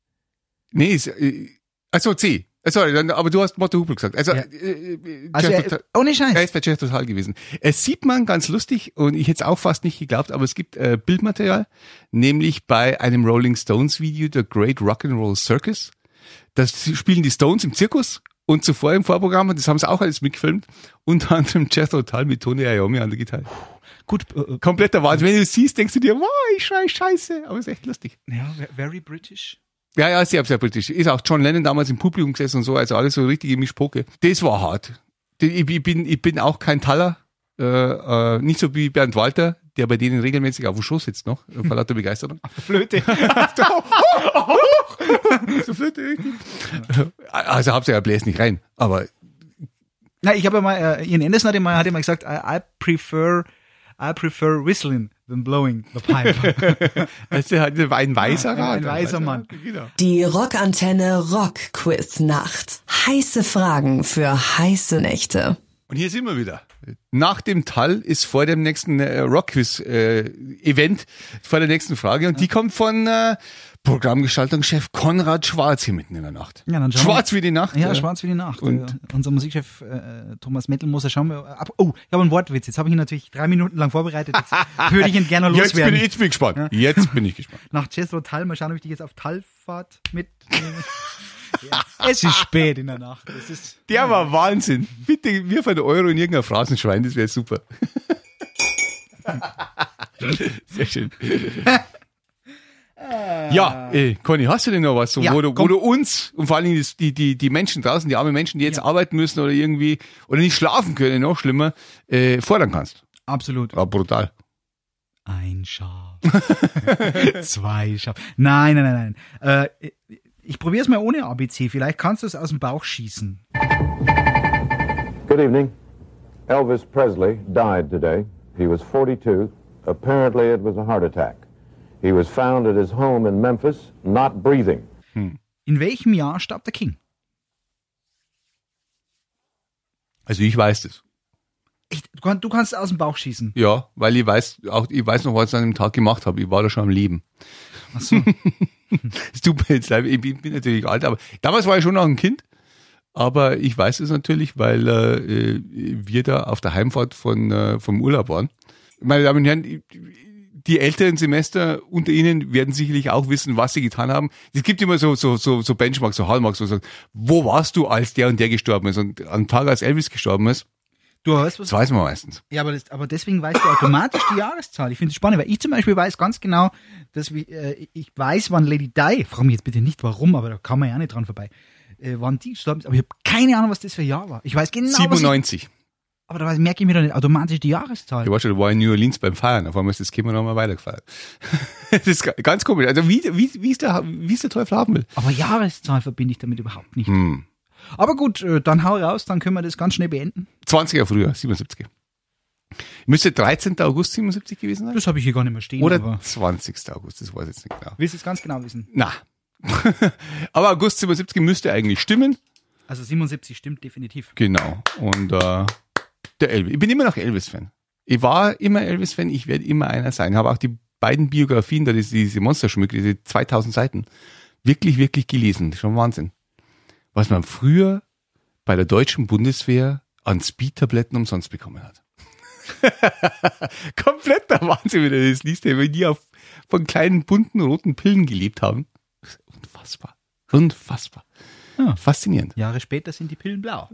Nee, 0.72 0.92
ist, 0.94 1.06
äh, 1.08 1.48
also 1.90 2.14
C. 2.14 2.46
Äh, 2.66 2.70
Sorry, 2.72 2.98
aber 3.10 3.30
du 3.30 3.40
hast 3.42 3.56
Motta 3.58 3.78
Hupel 3.78 3.94
gesagt. 3.94 4.16
Also, 4.16 4.32
Ja. 4.34 4.42
äh, 4.42 4.92
äh, 4.94 5.30
Also 5.32 5.48
Jethro 5.50 5.62
er, 5.62 5.68
Tull- 5.68 5.84
ohne 5.94 6.14
Scheiß. 6.14 6.36
Ist 6.44 6.52
bei 6.52 6.60
Jethro 6.62 6.88
Tull 6.88 7.06
gewesen. 7.06 7.34
Es 7.60 7.84
sieht 7.84 8.04
man 8.04 8.26
ganz 8.26 8.48
lustig 8.48 8.92
und 8.96 9.14
ich 9.14 9.28
hätte 9.28 9.42
es 9.44 9.46
auch 9.46 9.58
fast 9.58 9.84
nicht 9.84 9.98
geglaubt, 10.00 10.32
aber 10.32 10.42
es 10.44 10.54
gibt 10.54 10.76
äh, 10.76 10.98
Bildmaterial, 11.04 11.66
nämlich 12.10 12.66
bei 12.66 13.00
einem 13.00 13.24
Rolling 13.24 13.54
Stones 13.56 14.00
Video, 14.00 14.28
The 14.32 14.42
Great 14.48 14.78
Rock'n'Roll 14.78 15.36
Circus. 15.36 15.92
Das 16.54 16.90
spielen 16.94 17.22
die 17.22 17.30
Stones 17.30 17.62
im 17.64 17.72
Zirkus 17.72 18.20
und 18.46 18.64
zuvor 18.64 18.94
im 18.94 19.04
Vorprogramm, 19.04 19.48
und 19.48 19.58
das 19.58 19.68
haben 19.68 19.78
sie 19.78 19.88
auch 19.88 20.00
alles 20.00 20.20
mitgefilmt, 20.22 20.66
unter 21.04 21.36
anderem 21.36 21.68
Jethro 21.70 22.02
Tull 22.02 22.24
mit 22.24 22.42
Tony 22.42 22.62
Iommi 22.64 22.98
an 22.98 23.10
der 23.10 23.18
Gitarre. 23.18 23.44
Gut, 24.06 24.22
äh, 24.36 24.58
Kompletter 24.60 25.02
Wahnsinn. 25.02 25.28
Wenn 25.28 25.36
du 25.36 25.42
es 25.42 25.52
siehst, 25.52 25.78
denkst 25.78 25.94
du 25.94 26.00
dir, 26.00 26.14
wow, 26.16 26.28
ich 26.56 26.64
schrei 26.64 26.86
Scheiße, 26.88 27.44
aber 27.46 27.58
es 27.58 27.66
ist 27.66 27.72
echt 27.72 27.86
lustig. 27.86 28.18
ja, 28.28 28.52
ve- 28.56 28.68
very 28.74 29.00
British. 29.00 29.58
Ja, 29.96 30.10
ja, 30.10 30.24
sehr, 30.24 30.44
sehr 30.44 30.58
britisch. 30.58 30.90
Ist 30.90 31.08
auch 31.08 31.20
John 31.24 31.40
Lennon 31.40 31.64
damals 31.64 31.88
im 31.88 31.96
Publikum 31.98 32.32
gesessen 32.32 32.58
und 32.58 32.64
so, 32.64 32.76
also 32.76 32.96
alles 32.96 33.14
so 33.14 33.24
richtige 33.26 33.56
Mischpoke. 33.56 34.04
Das 34.20 34.42
war 34.42 34.60
hart. 34.60 34.92
Ich 35.40 35.68
ich 35.68 35.82
bin, 35.82 36.06
ich 36.06 36.20
bin 36.20 36.38
auch 36.38 36.58
kein 36.58 36.80
Taller, 36.80 37.16
äh, 37.58 37.64
äh, 37.64 38.38
nicht 38.40 38.60
so 38.60 38.74
wie 38.74 38.90
Bernd 38.90 39.14
Walter, 39.16 39.56
der 39.76 39.86
bei 39.86 39.96
denen 39.96 40.20
regelmäßig 40.20 40.66
auf 40.66 40.76
dem 40.76 40.82
Schoß 40.82 41.04
sitzt 41.04 41.26
noch, 41.26 41.48
äh, 41.48 41.66
vor 41.66 41.76
lauter 41.76 41.94
Begeisterung. 41.94 42.40
Flöte. 42.64 43.02
so 45.64 45.74
Flöte, 45.74 46.02
richtig. 46.02 46.32
Also 47.30 47.72
hauptsächlich 47.72 47.98
er 47.98 48.02
bläst 48.02 48.26
nicht 48.26 48.38
rein, 48.38 48.60
aber 48.76 49.06
Na, 50.20 50.34
ich 50.34 50.44
habe 50.44 50.58
ja 50.58 50.62
mal, 50.62 50.76
äh, 50.76 51.04
Ian 51.06 51.22
Anderson 51.22 51.48
hat 51.48 51.54
ja 51.54 51.60
mal, 51.60 51.76
hat 51.76 51.86
ja 51.86 51.92
mal 51.92 52.00
gesagt, 52.00 52.22
I, 52.22 52.56
I 52.56 52.60
prefer, 52.78 53.44
I 54.00 54.12
prefer 54.12 54.64
whistling 54.64 55.10
than 55.28 55.42
blowing 55.44 55.84
the 55.94 56.00
pipe. 56.00 57.08
das 57.30 57.50
ist 57.50 57.58
halt 57.58 57.78
ein 57.92 58.14
weißer 58.16 58.50
Ein- 58.52 58.58
Rat. 58.60 58.76
ein 58.78 58.84
weißer 58.84 59.20
Mann. 59.20 59.46
Genau. 59.64 59.86
Die 60.00 60.22
Rockantenne 60.24 61.18
Rockquiz 61.30 62.20
Nacht. 62.20 62.80
Heiße 63.06 63.42
Fragen 63.44 64.04
für 64.04 64.58
heiße 64.58 65.00
Nächte. 65.00 65.56
Und 65.88 65.96
hier 65.96 66.10
sind 66.10 66.24
wir 66.24 66.36
wieder. 66.36 66.62
Nach 67.10 67.40
dem 67.40 67.64
Tall 67.64 68.00
ist 68.00 68.24
vor 68.24 68.46
dem 68.46 68.62
nächsten 68.62 69.00
äh, 69.00 69.20
Rockquiz-Event, 69.20 71.04
vor 71.42 71.58
der 71.58 71.68
nächsten 71.68 71.96
Frage. 71.96 72.28
Und 72.28 72.40
die 72.40 72.48
kommt 72.48 72.72
von 72.72 73.06
äh, 73.06 73.36
Programmgestaltungschef 73.86 74.90
Konrad 74.92 75.46
Schwarz 75.46 75.84
hier 75.84 75.94
mitten 75.94 76.14
in 76.16 76.22
der 76.22 76.32
Nacht. 76.32 76.64
Ja, 76.66 76.78
dann 76.80 76.92
wir- 76.92 76.98
Schwarz 77.00 77.32
wie 77.32 77.40
die 77.40 77.50
Nacht. 77.50 77.76
Ja, 77.76 77.90
äh, 77.90 77.94
schwarz 77.94 78.22
wie 78.22 78.26
die 78.26 78.34
Nacht. 78.34 78.60
Und- 78.60 78.90
äh, 78.90 79.14
unser 79.14 79.30
Musikchef 79.30 79.80
äh, 79.82 80.36
Thomas 80.40 80.68
Mettel 80.68 80.88
muss 80.88 81.04
ja 81.04 81.10
schauen. 81.10 81.28
Wir, 81.28 81.38
ab, 81.46 81.70
oh, 81.78 81.92
ich 81.96 82.12
habe 82.12 82.22
einen 82.22 82.30
Wortwitz. 82.30 82.66
Jetzt 82.66 82.78
habe 82.78 82.88
ich 82.88 82.92
ihn 82.92 82.98
natürlich 82.98 83.30
drei 83.30 83.48
Minuten 83.48 83.76
lang 83.78 83.90
vorbereitet. 83.90 84.36
Jetzt 84.36 84.52
würde 84.92 85.08
ich 85.08 85.14
ihn 85.14 85.28
gerne 85.28 85.46
Jetzt 85.48 85.54
bin, 85.54 85.62
loswerden. 85.62 85.94
ich, 85.94 86.02
jetzt 86.02 86.18
bin 86.18 86.26
ich 86.26 86.30
gespannt. 86.32 86.72
Jetzt 86.72 87.14
bin 87.14 87.24
ich 87.24 87.34
gespannt. 87.36 87.62
Nach 87.72 87.86
Jethro 87.90 88.20
Tull, 88.20 88.44
mal 88.44 88.56
schauen, 88.56 88.70
ob 88.72 88.76
ich 88.76 88.82
dich 88.82 88.90
jetzt 88.90 89.02
auf 89.02 89.14
Talfahrt 89.14 90.00
mitnehme. 90.12 90.74
ja, 91.70 91.80
es 92.10 92.22
ist 92.24 92.34
spät 92.36 92.78
in 92.78 92.88
der 92.88 92.98
Nacht. 92.98 93.28
Es 93.30 93.50
ist, 93.50 93.78
Der 93.88 94.10
war 94.10 94.30
Wahnsinn. 94.32 94.86
Bitte, 95.06 95.48
wir 95.48 95.62
von 95.62 95.78
Euro 95.78 96.08
in 96.08 96.18
irgendein 96.18 96.42
Phrasenschwein, 96.42 97.02
das 97.02 97.14
wäre 97.14 97.28
super. 97.28 97.60
Sehr 100.68 100.86
schön. 100.86 101.10
Ja, 102.98 103.90
äh, 103.92 104.14
Conny, 104.22 104.44
hast 104.44 104.66
du 104.66 104.70
denn 104.70 104.82
noch 104.82 104.96
was, 104.96 105.12
so, 105.12 105.20
Ja, 105.20 105.34
wo, 105.34 105.42
du, 105.42 105.56
wo 105.56 105.68
du 105.68 105.76
uns 105.76 106.32
und 106.34 106.46
vor 106.46 106.56
allen 106.56 106.64
Dingen 106.64 106.84
die, 106.98 107.12
die, 107.12 107.36
die 107.36 107.50
Menschen 107.50 107.82
draußen, 107.82 108.08
die 108.08 108.16
armen 108.16 108.32
Menschen, 108.32 108.58
die 108.58 108.64
jetzt 108.64 108.78
arbeiten 108.78 109.16
müssen 109.16 109.40
oder 109.40 109.52
irgendwie 109.52 109.98
oder 110.28 110.40
nicht 110.40 110.54
schlafen 110.54 110.94
können, 110.94 111.20
noch 111.20 111.38
schlimmer, 111.38 111.74
äh, 112.08 112.40
fordern 112.40 112.72
kannst? 112.72 113.04
absolut. 113.26 113.74
Ja, 113.74 113.84
brutal. 113.84 114.30
Ein 115.24 115.64
Schaf. 115.64 116.20
Zwei 117.42 117.98
Schaf. 117.98 118.16
Nein, 118.36 118.76
nein, 118.76 118.84
nein, 118.84 119.16
nein. 119.40 119.70
Äh, 119.80 119.90
ich 120.42 120.58
probiere 120.60 120.82
es 120.82 120.88
mal 120.88 120.98
ohne 120.98 121.24
ABC. 121.24 121.68
Vielleicht 121.68 121.98
kannst 121.98 122.22
du 122.22 122.26
es 122.28 122.36
aus 122.36 122.50
dem 122.50 122.60
Bauch 122.60 122.84
schießen. 122.84 123.40
Good 125.28 125.40
evening. 125.40 125.72
Elvis 126.46 126.84
Presley 126.84 127.40
died 127.48 127.90
today. 127.90 128.24
He 128.56 128.68
was 128.68 128.80
42. 128.92 129.48
Apparently, 129.86 130.52
it 130.52 130.62
was 130.62 130.76
a 130.78 130.86
heart 130.86 131.02
attack. 131.02 131.36
He 132.06 132.12
was 132.14 132.28
found 132.28 132.66
at 132.68 132.76
his 132.76 132.92
home 132.92 133.26
in 133.28 133.40
Memphis, 133.40 133.92
not 134.04 134.42
breathing. 134.42 134.86
In 135.14 135.80
welchem 135.80 136.14
Jahr 136.14 136.38
starb 136.38 136.62
der 136.64 136.72
King? 136.72 136.96
Also 140.24 140.42
ich 140.42 140.56
weiß 140.56 140.82
das. 140.82 141.02
Ich, 141.88 142.02
du 142.02 142.20
kann- 142.20 142.40
du 142.40 142.48
kannst 142.48 142.72
es 142.72 142.78
aus 142.78 142.88
dem 142.90 142.98
Bauch 142.98 143.16
schießen. 143.16 143.52
Ja, 143.56 143.88
weil 143.94 144.16
ich 144.16 144.26
weiß, 144.26 144.62
auch 144.68 144.86
ich 144.90 145.04
weiß 145.06 145.24
noch, 145.24 145.34
was 145.34 145.50
ich 145.50 145.56
an 145.56 145.62
dem 145.62 145.74
Tag 145.74 145.92
gemacht 145.92 146.26
habe. 146.26 146.40
Ich 146.40 146.50
war 146.50 146.62
da 146.62 146.70
schon 146.70 146.84
am 146.84 146.88
Leben. 146.90 147.22
Ach 147.94 148.00
so. 148.00 148.16
Es 149.34 149.40
tut 149.40 149.68
mir 149.68 149.74
jetzt 149.76 149.88
leid, 149.90 150.04
ich 150.06 150.20
bin, 150.20 150.40
bin 150.40 150.52
natürlich 150.52 150.86
alt, 150.86 151.04
aber 151.04 151.18
damals 151.42 151.66
war 151.66 151.76
ich 151.76 151.82
schon 151.82 151.94
noch 151.94 152.04
ein 152.04 152.14
Kind. 152.14 152.44
Aber 153.14 153.56
ich 153.56 153.76
weiß 153.76 153.98
es 153.98 154.10
natürlich, 154.10 154.56
weil 154.58 154.86
äh, 154.86 155.60
wir 155.64 156.22
da 156.22 156.44
auf 156.44 156.60
der 156.60 156.72
Heimfahrt 156.74 157.12
von, 157.12 157.50
äh, 157.50 157.80
vom 157.80 158.00
Urlaub 158.00 158.28
waren. 158.28 158.48
Meine 159.00 159.24
Damen 159.24 159.40
und 159.40 159.44
Herren, 159.44 159.82
die 160.66 160.80
älteren 160.80 161.16
Semester 161.16 161.80
unter 161.90 162.12
Ihnen 162.12 162.52
werden 162.52 162.74
sicherlich 162.74 163.10
auch 163.10 163.28
wissen, 163.28 163.56
was 163.56 163.72
sie 163.72 163.82
getan 163.82 164.10
haben. 164.10 164.30
Es 164.52 164.62
gibt 164.62 164.82
immer 164.82 164.98
so, 164.98 165.14
so, 165.14 165.36
so, 165.36 165.62
so 165.62 165.74
Benchmarks, 165.74 166.16
so 166.16 166.26
Hallmarks, 166.28 166.60
wo 166.60 166.64
man 166.64 166.68
sagt, 166.70 166.86
wo 167.12 167.44
warst 167.44 167.76
du, 167.76 167.86
als 167.86 168.14
der 168.14 168.28
und 168.28 168.40
der 168.40 168.48
gestorben 168.48 168.88
ist? 168.88 168.98
Und 168.98 169.26
am 169.26 169.46
Tag, 169.46 169.68
als 169.68 169.82
Elvis 169.82 170.10
gestorben 170.10 170.48
ist, 170.48 170.66
Du 171.26 171.32
weißt 171.34 171.58
was? 171.58 171.70
das 171.70 171.80
weiß 171.80 171.90
man 171.90 172.04
meistens. 172.04 172.44
Ja, 172.52 172.60
aber, 172.60 172.70
das, 172.70 172.88
aber 172.92 173.08
deswegen 173.08 173.42
weißt 173.42 173.56
du 173.56 173.68
automatisch 173.68 174.22
die 174.32 174.38
Jahreszahl. 174.38 174.92
Ich 174.92 174.98
finde 174.98 175.10
es 175.10 175.16
spannend, 175.16 175.40
weil 175.40 175.50
ich 175.50 175.58
zum 175.58 175.72
Beispiel 175.72 175.96
weiß 175.96 176.18
ganz 176.18 176.38
genau, 176.38 176.70
dass 177.10 177.34
wir, 177.34 177.48
äh, 177.48 177.88
ich 177.94 178.12
weiß, 178.14 178.52
wann 178.52 178.64
Lady 178.64 178.92
Di, 178.96 179.24
frag 179.24 179.42
mich 179.44 179.54
jetzt 179.54 179.64
bitte 179.64 179.80
nicht 179.80 180.04
warum, 180.04 180.36
aber 180.36 180.50
da 180.50 180.58
kann 180.58 180.78
man 180.78 180.88
ja 180.88 180.98
nicht 180.98 181.12
dran 181.12 181.26
vorbei, 181.26 181.50
äh, 181.98 182.14
wann 182.18 182.38
die 182.38 182.50
gestorben 182.50 182.78
ist. 182.78 182.86
Aber 182.86 182.94
ich 182.94 183.00
habe 183.00 183.08
keine 183.24 183.56
Ahnung, 183.58 183.70
was 183.70 183.80
das 183.80 183.94
für 183.94 184.02
ein 184.02 184.06
Jahr 184.06 184.30
war. 184.30 184.40
Ich 184.44 184.54
weiß 184.54 184.70
genau, 184.70 184.86
was 184.86 185.00
ich, 185.00 185.02
97. 185.02 185.68
aber 186.28 186.38
da 186.40 186.54
merke 186.58 186.82
ich 186.82 186.86
mir 186.86 186.94
doch 186.94 187.02
nicht 187.02 187.14
automatisch 187.14 187.60
die 187.60 187.68
Jahreszahl. 187.68 188.24
Ich 188.24 188.30
war 188.30 188.40
schon, 188.40 188.58
war 188.58 188.72
in 188.72 188.78
New 188.78 188.90
Orleans 188.90 189.18
beim 189.18 189.34
Feiern, 189.36 189.66
auf 189.66 189.76
einmal 189.76 189.90
ist 189.90 190.00
das 190.00 190.10
Kind 190.10 190.26
nochmal 190.26 190.56
weitergefeiert. 190.56 191.04
das 191.90 192.06
ist 192.06 192.22
ga- 192.24 192.34
ganz 192.42 192.64
komisch. 192.64 192.86
Also 192.86 193.08
wie, 193.08 193.22
wie, 193.32 193.50
wie, 193.62 193.70
ist 193.70 193.82
der, 193.82 194.02
wie 194.04 194.34
ist 194.34 194.42
der 194.42 194.50
Teufel 194.50 194.76
haben 194.76 194.94
will? 194.94 195.06
Aber 195.14 195.30
Jahreszahl 195.30 196.00
verbinde 196.00 196.32
ich 196.32 196.38
damit 196.38 196.58
überhaupt 196.58 196.96
nicht. 196.96 197.06
Hm. 197.06 197.44
Aber 197.96 198.16
gut, 198.16 198.42
äh, 198.42 198.60
dann 198.60 198.82
hau 198.82 198.96
raus, 198.96 199.24
dann 199.24 199.38
können 199.38 199.54
wir 199.54 199.62
das 199.62 199.76
ganz 199.76 199.94
schnell 199.94 200.08
beenden. 200.08 200.48
20er 200.66 201.06
früher, 201.06 201.32
77. 201.32 201.86
Müsste 203.06 203.30
13. 203.30 203.80
August 203.80 204.12
77 204.14 204.58
gewesen 204.58 204.86
sein? 204.86 204.94
Das 204.94 205.06
habe 205.06 205.18
ich 205.18 205.24
hier 205.24 205.32
gar 205.32 205.44
nicht 205.44 205.52
mehr 205.52 205.62
stehen. 205.62 205.82
Oder 205.82 205.96
aber 205.96 206.18
20. 206.20 206.76
August, 206.92 207.20
das 207.20 207.32
weiß 207.32 207.42
ich 207.42 207.56
jetzt 207.56 207.64
nicht 207.64 207.80
genau. 207.80 207.92
willst 207.96 208.14
du 208.14 208.16
es 208.16 208.24
ganz 208.24 208.42
genau 208.42 208.62
wissen? 208.64 208.88
Na. 208.92 209.12
Aber 210.52 210.70
August 210.70 210.98
77 210.98 211.40
müsste 211.40 211.72
eigentlich 211.72 212.00
stimmen. 212.00 212.36
Also 212.88 213.02
77 213.02 213.56
stimmt 213.56 213.82
definitiv. 213.82 214.32
Genau. 214.34 214.82
Und 214.98 215.32
äh, 215.32 215.64
der 216.40 216.50
Elvis. 216.50 216.74
Ich 216.74 216.78
bin 216.78 216.90
immer 216.90 217.04
noch 217.04 217.16
Elvis-Fan. 217.16 217.70
Ich 218.04 218.22
war 218.22 218.60
immer 218.60 218.82
Elvis-Fan, 218.82 219.30
ich 219.30 219.46
werde 219.46 219.64
immer 219.64 219.88
einer 219.88 220.12
sein. 220.12 220.32
Ich 220.32 220.36
habe 220.38 220.50
auch 220.50 220.58
die 220.58 220.78
beiden 221.00 221.28
Biografien, 221.28 221.84
da 221.84 221.92
ist 221.92 222.12
diese 222.12 222.40
Monsterschmücke, 222.40 222.96
diese 222.96 223.22
2000 223.22 223.74
Seiten, 223.74 224.04
wirklich, 224.62 224.98
wirklich 224.98 225.26
gelesen. 225.26 225.72
Schon 225.72 225.96
Wahnsinn. 225.96 226.32
Was 227.12 227.30
man 227.30 227.42
früher 227.42 228.02
bei 228.64 228.76
der 228.76 228.84
deutschen 228.84 229.26
Bundeswehr 229.26 230.02
an 230.24 230.40
Speed-Tabletten 230.40 231.16
umsonst 231.16 231.50
bekommen 231.50 231.82
hat. 231.82 232.02
Kompletter 233.96 234.60
Wahnsinn, 234.60 235.04
wenn 235.04 235.12
du 235.12 235.30
das 235.30 235.44
liest, 235.44 235.64
wenn 235.64 235.92
die 235.92 236.06
auf, 236.06 236.26
von 236.68 236.86
kleinen 236.86 237.24
bunten 237.24 237.60
roten 237.60 237.94
Pillen 237.94 238.26
gelebt 238.26 238.60
haben. 238.60 238.86
Unfassbar. 239.54 240.16
Unfassbar. 240.50 241.24
Ja. 241.78 241.96
Faszinierend. 241.96 242.56
Jahre 242.56 242.80
später 242.80 243.12
sind 243.12 243.30
die 243.30 243.36
Pillen 243.36 243.62
blau. 243.62 243.88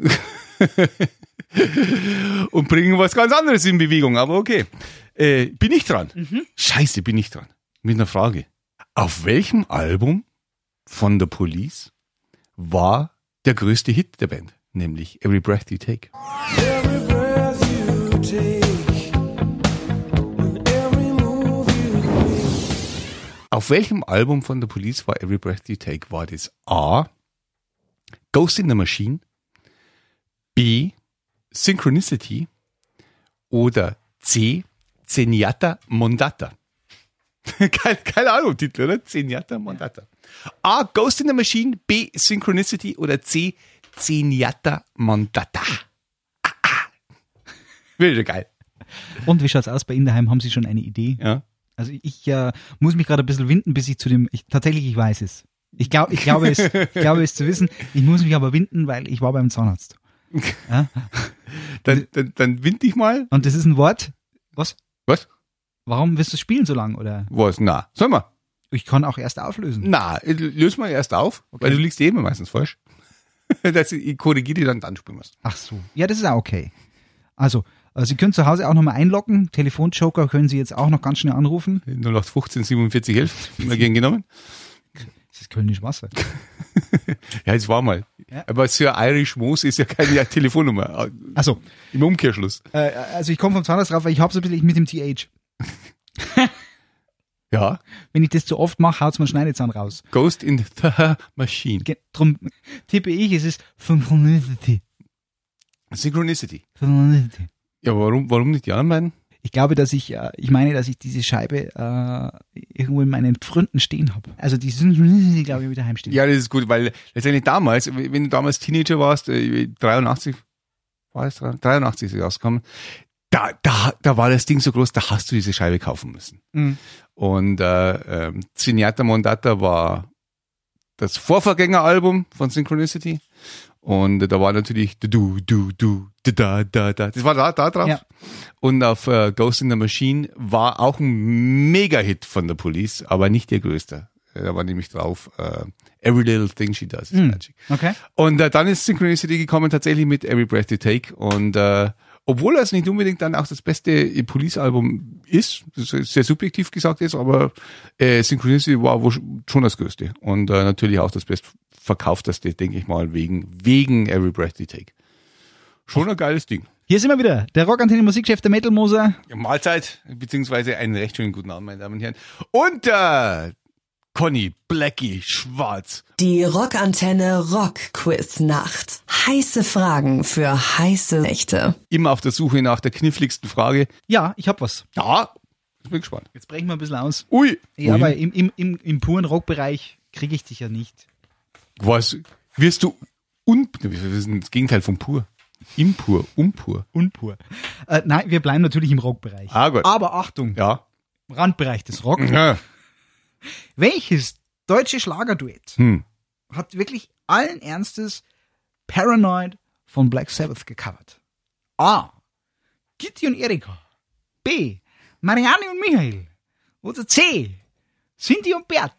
und 2.50 2.68
bringen 2.68 2.98
was 2.98 3.14
ganz 3.14 3.32
anderes 3.32 3.64
in 3.64 3.78
Bewegung, 3.78 4.16
aber 4.16 4.36
okay. 4.36 4.66
Äh, 5.14 5.46
bin 5.46 5.72
ich 5.72 5.84
dran? 5.84 6.10
Scheiße, 6.56 7.02
bin 7.02 7.18
ich 7.18 7.30
dran. 7.30 7.46
Mit 7.82 7.96
einer 7.96 8.06
Frage. 8.06 8.46
Auf 8.94 9.24
welchem 9.24 9.66
Album 9.68 10.24
von 10.86 11.18
The 11.18 11.26
Police 11.26 11.92
war 12.56 13.12
der 13.44 13.54
größte 13.54 13.92
Hit 13.92 14.20
der 14.20 14.28
Band? 14.28 14.54
Nämlich 14.72 15.24
Every 15.24 15.40
Breath 15.40 15.70
You 15.70 15.78
Take. 15.78 16.10
Every 16.56 17.06
breath 17.06 17.60
you 17.70 18.08
take, 18.20 19.12
and 20.38 20.68
every 20.68 21.12
move 21.12 21.70
you 21.70 21.92
make. 21.98 23.46
Auf 23.50 23.68
welchem 23.70 24.02
Album 24.04 24.42
von 24.42 24.62
The 24.62 24.66
Police 24.66 25.06
war 25.06 25.22
Every 25.22 25.38
Breath 25.38 25.68
You 25.68 25.76
Take? 25.76 26.10
War 26.10 26.26
das 26.26 26.52
A. 26.66 27.06
Ghost 28.32 28.58
in 28.58 28.68
the 28.68 28.74
Machine, 28.74 29.20
B. 30.54 30.92
Synchronicity 31.52 32.48
oder 33.50 33.96
C. 34.20 34.64
Zenyatta 35.06 35.78
Mondata? 35.88 36.52
keine, 37.58 37.96
keine 37.96 38.32
Ahnung, 38.32 38.56
Titel, 38.56 38.82
oder? 38.82 39.04
Zenyatta 39.04 39.58
Mondata. 39.58 40.06
A. 40.62 40.84
Ghost 40.84 41.20
in 41.20 41.28
the 41.28 41.34
Machine, 41.34 41.78
B. 41.86 42.10
Synchronicity 42.14 42.96
oder 42.96 43.20
C. 43.20 43.54
Zenyatta 43.96 44.84
Mondata. 44.94 45.60
Ah, 46.42 46.52
ah. 46.62 46.86
Wieder 47.98 48.24
geil. 48.24 48.46
Und 49.26 49.42
wie 49.42 49.48
schaut's 49.48 49.68
aus 49.68 49.84
bei 49.84 49.94
Ihnen 49.94 50.06
daheim? 50.06 50.30
Haben 50.30 50.40
Sie 50.40 50.50
schon 50.50 50.66
eine 50.66 50.80
Idee? 50.80 51.18
Ja. 51.20 51.42
Also 51.76 51.92
ich 52.02 52.26
äh, 52.28 52.52
muss 52.78 52.94
mich 52.94 53.06
gerade 53.06 53.22
ein 53.22 53.26
bisschen 53.26 53.48
winden, 53.48 53.74
bis 53.74 53.88
ich 53.88 53.98
zu 53.98 54.08
dem. 54.08 54.28
Ich, 54.32 54.44
tatsächlich, 54.46 54.86
ich 54.86 54.96
weiß 54.96 55.22
es. 55.22 55.44
Ich 55.76 55.90
glaube, 55.90 56.12
ich 56.12 56.20
glaube 56.20 56.48
es, 56.50 56.58
ich 56.58 56.92
glaube 56.92 57.22
es 57.22 57.34
zu 57.34 57.46
wissen. 57.46 57.68
Ich 57.94 58.02
muss 58.02 58.22
mich 58.22 58.34
aber 58.34 58.52
winden, 58.52 58.86
weil 58.86 59.08
ich 59.08 59.20
war 59.20 59.32
beim 59.32 59.50
Zahnarzt. 59.50 59.96
Ja? 60.70 60.88
Dann, 61.82 62.06
dann, 62.12 62.32
dann 62.36 62.64
wind 62.64 62.82
dich 62.82 62.96
mal. 62.96 63.26
Und 63.28 63.44
das 63.44 63.54
ist 63.54 63.66
ein 63.66 63.76
Wort. 63.76 64.12
Was? 64.54 64.76
Was? 65.04 65.28
Warum 65.84 66.16
wirst 66.16 66.32
du 66.32 66.38
spielen 66.38 66.64
so 66.64 66.72
lang? 66.74 66.94
Oder 66.94 67.26
Was? 67.28 67.60
Na, 67.60 67.88
sag 67.92 68.08
mal. 68.08 68.24
ich 68.70 68.86
kann 68.86 69.04
auch 69.04 69.18
erst 69.18 69.38
auflösen. 69.38 69.82
Na, 69.86 70.18
löse 70.24 70.80
mal 70.80 70.88
erst 70.90 71.12
auf, 71.12 71.44
weil 71.50 71.72
du 71.72 71.76
liegst 71.76 72.00
eh 72.00 72.08
immer 72.08 72.22
meistens 72.22 72.48
falsch. 72.48 72.78
Dass 73.62 73.92
ich 73.92 74.16
korrigiere 74.16 74.54
die 74.54 74.64
dann, 74.64 74.80
dann 74.80 74.96
spielen 74.96 75.18
wirst. 75.18 75.36
Ach 75.42 75.56
so. 75.56 75.78
Ja, 75.94 76.06
das 76.06 76.18
ist 76.18 76.24
auch 76.24 76.36
okay. 76.36 76.72
Also, 77.36 77.64
äh, 77.94 78.06
Sie 78.06 78.14
können 78.16 78.32
zu 78.32 78.46
Hause 78.46 78.66
auch 78.68 78.74
nochmal 78.74 78.94
einloggen. 78.94 79.50
Telefonjoker 79.52 80.28
können 80.28 80.48
Sie 80.48 80.56
jetzt 80.56 80.74
auch 80.74 80.88
noch 80.88 81.02
ganz 81.02 81.18
schnell 81.18 81.34
anrufen. 81.34 81.82
0815 81.86 82.64
47 82.64 83.16
11. 83.16 83.50
Immer 83.58 83.76
gern 83.76 83.92
genommen. 83.92 84.24
Kölnisch 85.52 85.82
Wasser. 85.82 86.08
Ja, 87.44 87.52
es 87.52 87.68
war 87.68 87.82
mal. 87.82 88.06
Ja. 88.30 88.44
Aber 88.46 88.66
Sir 88.66 88.94
Irish 88.96 89.36
Moos 89.36 89.62
ist 89.62 89.76
ja 89.78 89.84
keine 89.84 90.26
Telefonnummer. 90.28 91.10
Also, 91.34 91.60
Im 91.92 92.02
Umkehrschluss. 92.02 92.62
äh, 92.72 92.78
also 93.14 93.30
ich 93.30 93.36
komme 93.38 93.56
vom 93.56 93.64
Zahnarzt 93.64 93.90
drauf, 93.90 94.04
weil 94.04 94.12
ich 94.12 94.20
habe 94.20 94.32
so 94.32 94.38
ein 94.38 94.42
bisschen 94.42 94.64
mit 94.64 94.76
dem 94.76 94.86
TH. 94.86 95.28
Ja. 97.52 97.80
Wenn 98.14 98.22
ich 98.22 98.30
das 98.30 98.46
zu 98.46 98.58
oft 98.58 98.80
mache, 98.80 99.04
haut's 99.04 99.18
mir 99.18 99.26
Schneidezahn 99.26 99.68
raus. 99.70 100.02
Ghost 100.10 100.42
in 100.42 100.56
the 100.56 100.64
Machine. 101.34 101.84
Ge- 101.84 101.98
Drum 102.14 102.38
tippe 102.86 103.10
ich, 103.10 103.32
es 103.32 103.44
ist 103.44 103.62
Synchronicity. 103.76 104.80
Synchronicity. 105.92 106.62
Synchronicity. 106.78 107.46
Ja, 107.82 107.94
warum, 107.94 108.30
warum 108.30 108.52
nicht 108.52 108.64
die 108.64 108.72
anderen 108.72 108.88
beiden? 108.88 109.12
Ich 109.44 109.50
glaube, 109.50 109.74
dass 109.74 109.92
ich, 109.92 110.12
äh, 110.12 110.30
ich 110.36 110.50
meine, 110.50 110.72
dass 110.72 110.88
ich 110.88 110.98
diese 110.98 111.22
Scheibe 111.22 111.74
äh, 111.74 112.60
irgendwo 112.72 113.02
in 113.02 113.08
meinen 113.08 113.36
Pfründen 113.36 113.80
stehen 113.80 114.14
habe. 114.14 114.30
Also 114.36 114.56
die 114.56 114.70
Synchronicity, 114.70 115.42
glaube 115.42 115.64
ich, 115.64 115.70
wieder 115.70 115.84
heimstehen. 115.84 116.14
Ja, 116.14 116.26
das 116.26 116.36
ist 116.36 116.50
gut, 116.50 116.68
weil 116.68 116.92
letztendlich 117.14 117.42
damals, 117.42 117.90
wenn 117.94 118.24
du 118.24 118.28
damals 118.30 118.60
Teenager 118.60 118.98
warst, 118.98 119.28
äh, 119.28 119.68
83, 119.80 120.36
war 121.12 121.26
es 121.26 121.36
83 121.36 122.06
ist 122.06 122.14
es 122.14 122.22
rausgekommen, 122.22 122.62
da, 123.30 123.50
da, 123.62 123.94
da 124.02 124.16
war 124.16 124.30
das 124.30 124.44
Ding 124.44 124.60
so 124.60 124.72
groß, 124.72 124.92
da 124.92 125.10
hast 125.10 125.30
du 125.30 125.34
diese 125.34 125.52
Scheibe 125.52 125.78
kaufen 125.78 126.12
müssen. 126.12 126.40
Mhm. 126.52 126.78
Und 127.14 127.60
äh, 127.60 128.26
ähm, 128.26 128.40
Cineata 128.54 129.02
Mondata 129.04 129.60
war 129.60 130.10
das 130.98 131.16
Vorvorgängeralbum 131.16 132.26
von 132.36 132.50
Synchronicity. 132.50 133.20
Und 133.82 134.20
da 134.20 134.40
war 134.40 134.52
natürlich 134.52 134.96
du, 135.00 135.38
du, 135.44 135.72
du, 135.76 136.08
da, 136.22 136.62
da, 136.62 136.92
da. 136.92 137.10
Das 137.10 137.24
war 137.24 137.34
da, 137.34 137.50
da 137.50 137.68
drauf. 137.68 137.88
Ja. 137.88 138.00
Und 138.60 138.82
auf 138.84 139.08
äh, 139.08 139.32
Ghost 139.32 139.60
in 139.60 139.70
the 139.70 139.76
Machine 139.76 140.28
war 140.36 140.78
auch 140.78 141.00
ein 141.00 141.72
Mega-Hit 141.72 142.24
von 142.24 142.46
der 142.46 142.54
Police, 142.54 143.04
aber 143.04 143.28
nicht 143.28 143.50
der 143.50 143.58
größte. 143.58 144.08
Da 144.34 144.54
war 144.54 144.62
nämlich 144.62 144.88
drauf 144.88 145.30
äh, 145.36 145.64
Every 146.00 146.22
Little 146.22 146.48
Thing 146.48 146.72
She 146.74 146.86
Does 146.86 147.10
is 147.10 147.20
Magic. 147.20 147.54
Okay. 147.68 147.92
Und 148.14 148.40
äh, 148.40 148.50
dann 148.50 148.68
ist 148.68 148.86
Synchronicity 148.86 149.36
gekommen 149.36 149.68
tatsächlich 149.68 150.06
mit 150.06 150.24
Every 150.24 150.46
Breath 150.46 150.70
You 150.70 150.76
Take. 150.76 151.14
Und 151.16 151.56
äh, 151.56 151.90
obwohl 152.24 152.54
das 152.54 152.70
nicht 152.70 152.88
unbedingt 152.88 153.20
dann 153.20 153.34
auch 153.34 153.48
das 153.48 153.62
beste 153.62 154.22
Police-Album 154.22 155.22
ist, 155.26 155.64
sehr 155.74 156.22
subjektiv 156.22 156.70
gesagt 156.70 157.00
ist, 157.00 157.16
aber 157.16 157.52
äh, 157.98 158.22
Synchronicity 158.22 158.80
war 158.80 159.02
wohl 159.02 159.12
schon 159.50 159.62
das 159.64 159.76
größte. 159.76 160.14
Und 160.20 160.48
äh, 160.50 160.64
natürlich 160.64 161.00
auch 161.00 161.10
das 161.10 161.24
bestverkaufteste, 161.82 162.54
denke 162.54 162.78
ich 162.78 162.86
mal, 162.86 163.12
wegen, 163.12 163.48
wegen 163.62 164.08
Every 164.08 164.30
Breath 164.30 164.60
You 164.60 164.66
Take. 164.66 164.92
Schon 165.86 166.08
ein 166.08 166.16
geiles 166.16 166.46
Ding. 166.46 166.64
Hier 166.86 167.00
sind 167.00 167.10
wir 167.10 167.18
wieder. 167.18 167.46
Der 167.54 167.64
Rockantenne 167.64 168.02
Musikchef, 168.02 168.40
der 168.40 168.50
Metal 168.50 168.70
Moser. 168.70 169.14
Ja, 169.28 169.36
Mahlzeit, 169.36 170.00
beziehungsweise 170.06 170.76
einen 170.76 170.94
recht 170.94 171.16
schönen 171.16 171.32
guten 171.32 171.50
Abend, 171.50 171.66
meine 171.66 171.80
Damen 171.80 171.96
und 171.96 172.00
Herren. 172.00 172.14
Und 172.50 172.86
äh, 172.86 173.52
Conny, 174.14 174.54
Blackie, 174.68 175.22
Schwarz. 175.22 176.04
Die 176.20 176.44
Rockantenne 176.44 177.40
Rock 177.50 177.80
Quiz 177.92 178.40
Nacht. 178.40 179.02
Heiße 179.26 179.64
Fragen 179.64 180.22
für 180.22 180.78
heiße 180.78 181.20
Nächte. 181.20 181.74
Immer 181.88 182.12
auf 182.12 182.20
der 182.20 182.32
Suche 182.32 182.62
nach 182.62 182.80
der 182.80 182.90
kniffligsten 182.90 183.48
Frage. 183.48 183.88
Ja, 184.06 184.34
ich 184.36 184.48
hab 184.48 184.60
was. 184.60 184.84
Ja, 184.94 185.30
ich 185.82 185.90
bin 185.90 186.00
gespannt. 186.00 186.30
Jetzt 186.34 186.46
brechen 186.46 186.66
wir 186.66 186.74
ein 186.74 186.78
bisschen 186.78 186.96
aus. 186.96 187.26
Ui. 187.30 187.58
Ja, 187.76 187.94
Ui. 187.94 188.00
aber 188.00 188.14
im, 188.14 188.32
im, 188.32 188.52
im, 188.56 188.78
im 188.82 189.00
puren 189.00 189.24
Rockbereich 189.24 189.98
kriege 190.12 190.34
ich 190.34 190.44
dich 190.44 190.60
ja 190.60 190.68
nicht. 190.68 191.06
Was? 191.78 192.16
Wirst 192.56 192.82
du 192.82 192.96
un... 193.44 193.68
Das 193.80 193.92
ist 193.92 194.28
das 194.30 194.50
Gegenteil 194.50 194.82
von 194.82 194.98
pur. 194.98 195.26
Impur, 195.76 196.26
unpur. 196.34 196.86
Unpur. 196.92 197.36
Äh, 197.86 198.02
nein, 198.04 198.30
wir 198.30 198.40
bleiben 198.40 198.62
natürlich 198.62 198.90
im 198.90 198.98
Rockbereich. 198.98 199.50
Ah, 199.52 199.68
gut. 199.68 199.84
Aber 199.84 200.14
Achtung, 200.14 200.54
Ja. 200.56 200.86
Randbereich 201.30 201.84
des 201.84 202.04
Rock. 202.04 202.20
ja. 202.20 202.58
Welches 203.76 204.34
deutsche 204.66 205.00
Schlagerduett 205.00 205.72
Hm. 205.76 206.04
hat 206.52 206.76
wirklich 206.76 207.08
allen 207.26 207.60
Ernstes 207.62 208.22
Paranoid 208.86 209.56
von 209.86 210.10
Black 210.10 210.30
Sabbath 210.30 210.66
gecovert? 210.66 211.20
A. 211.78 212.10
Gitti 212.98 213.26
und 213.26 213.34
Erika. 213.34 213.78
B. 214.44 214.78
Marianne 215.20 215.70
und 215.70 215.80
Michael. 215.80 216.26
Oder 216.82 217.06
C. 217.06 217.54
Cindy 218.18 218.54
und 218.54 218.68
Bert. 218.68 218.92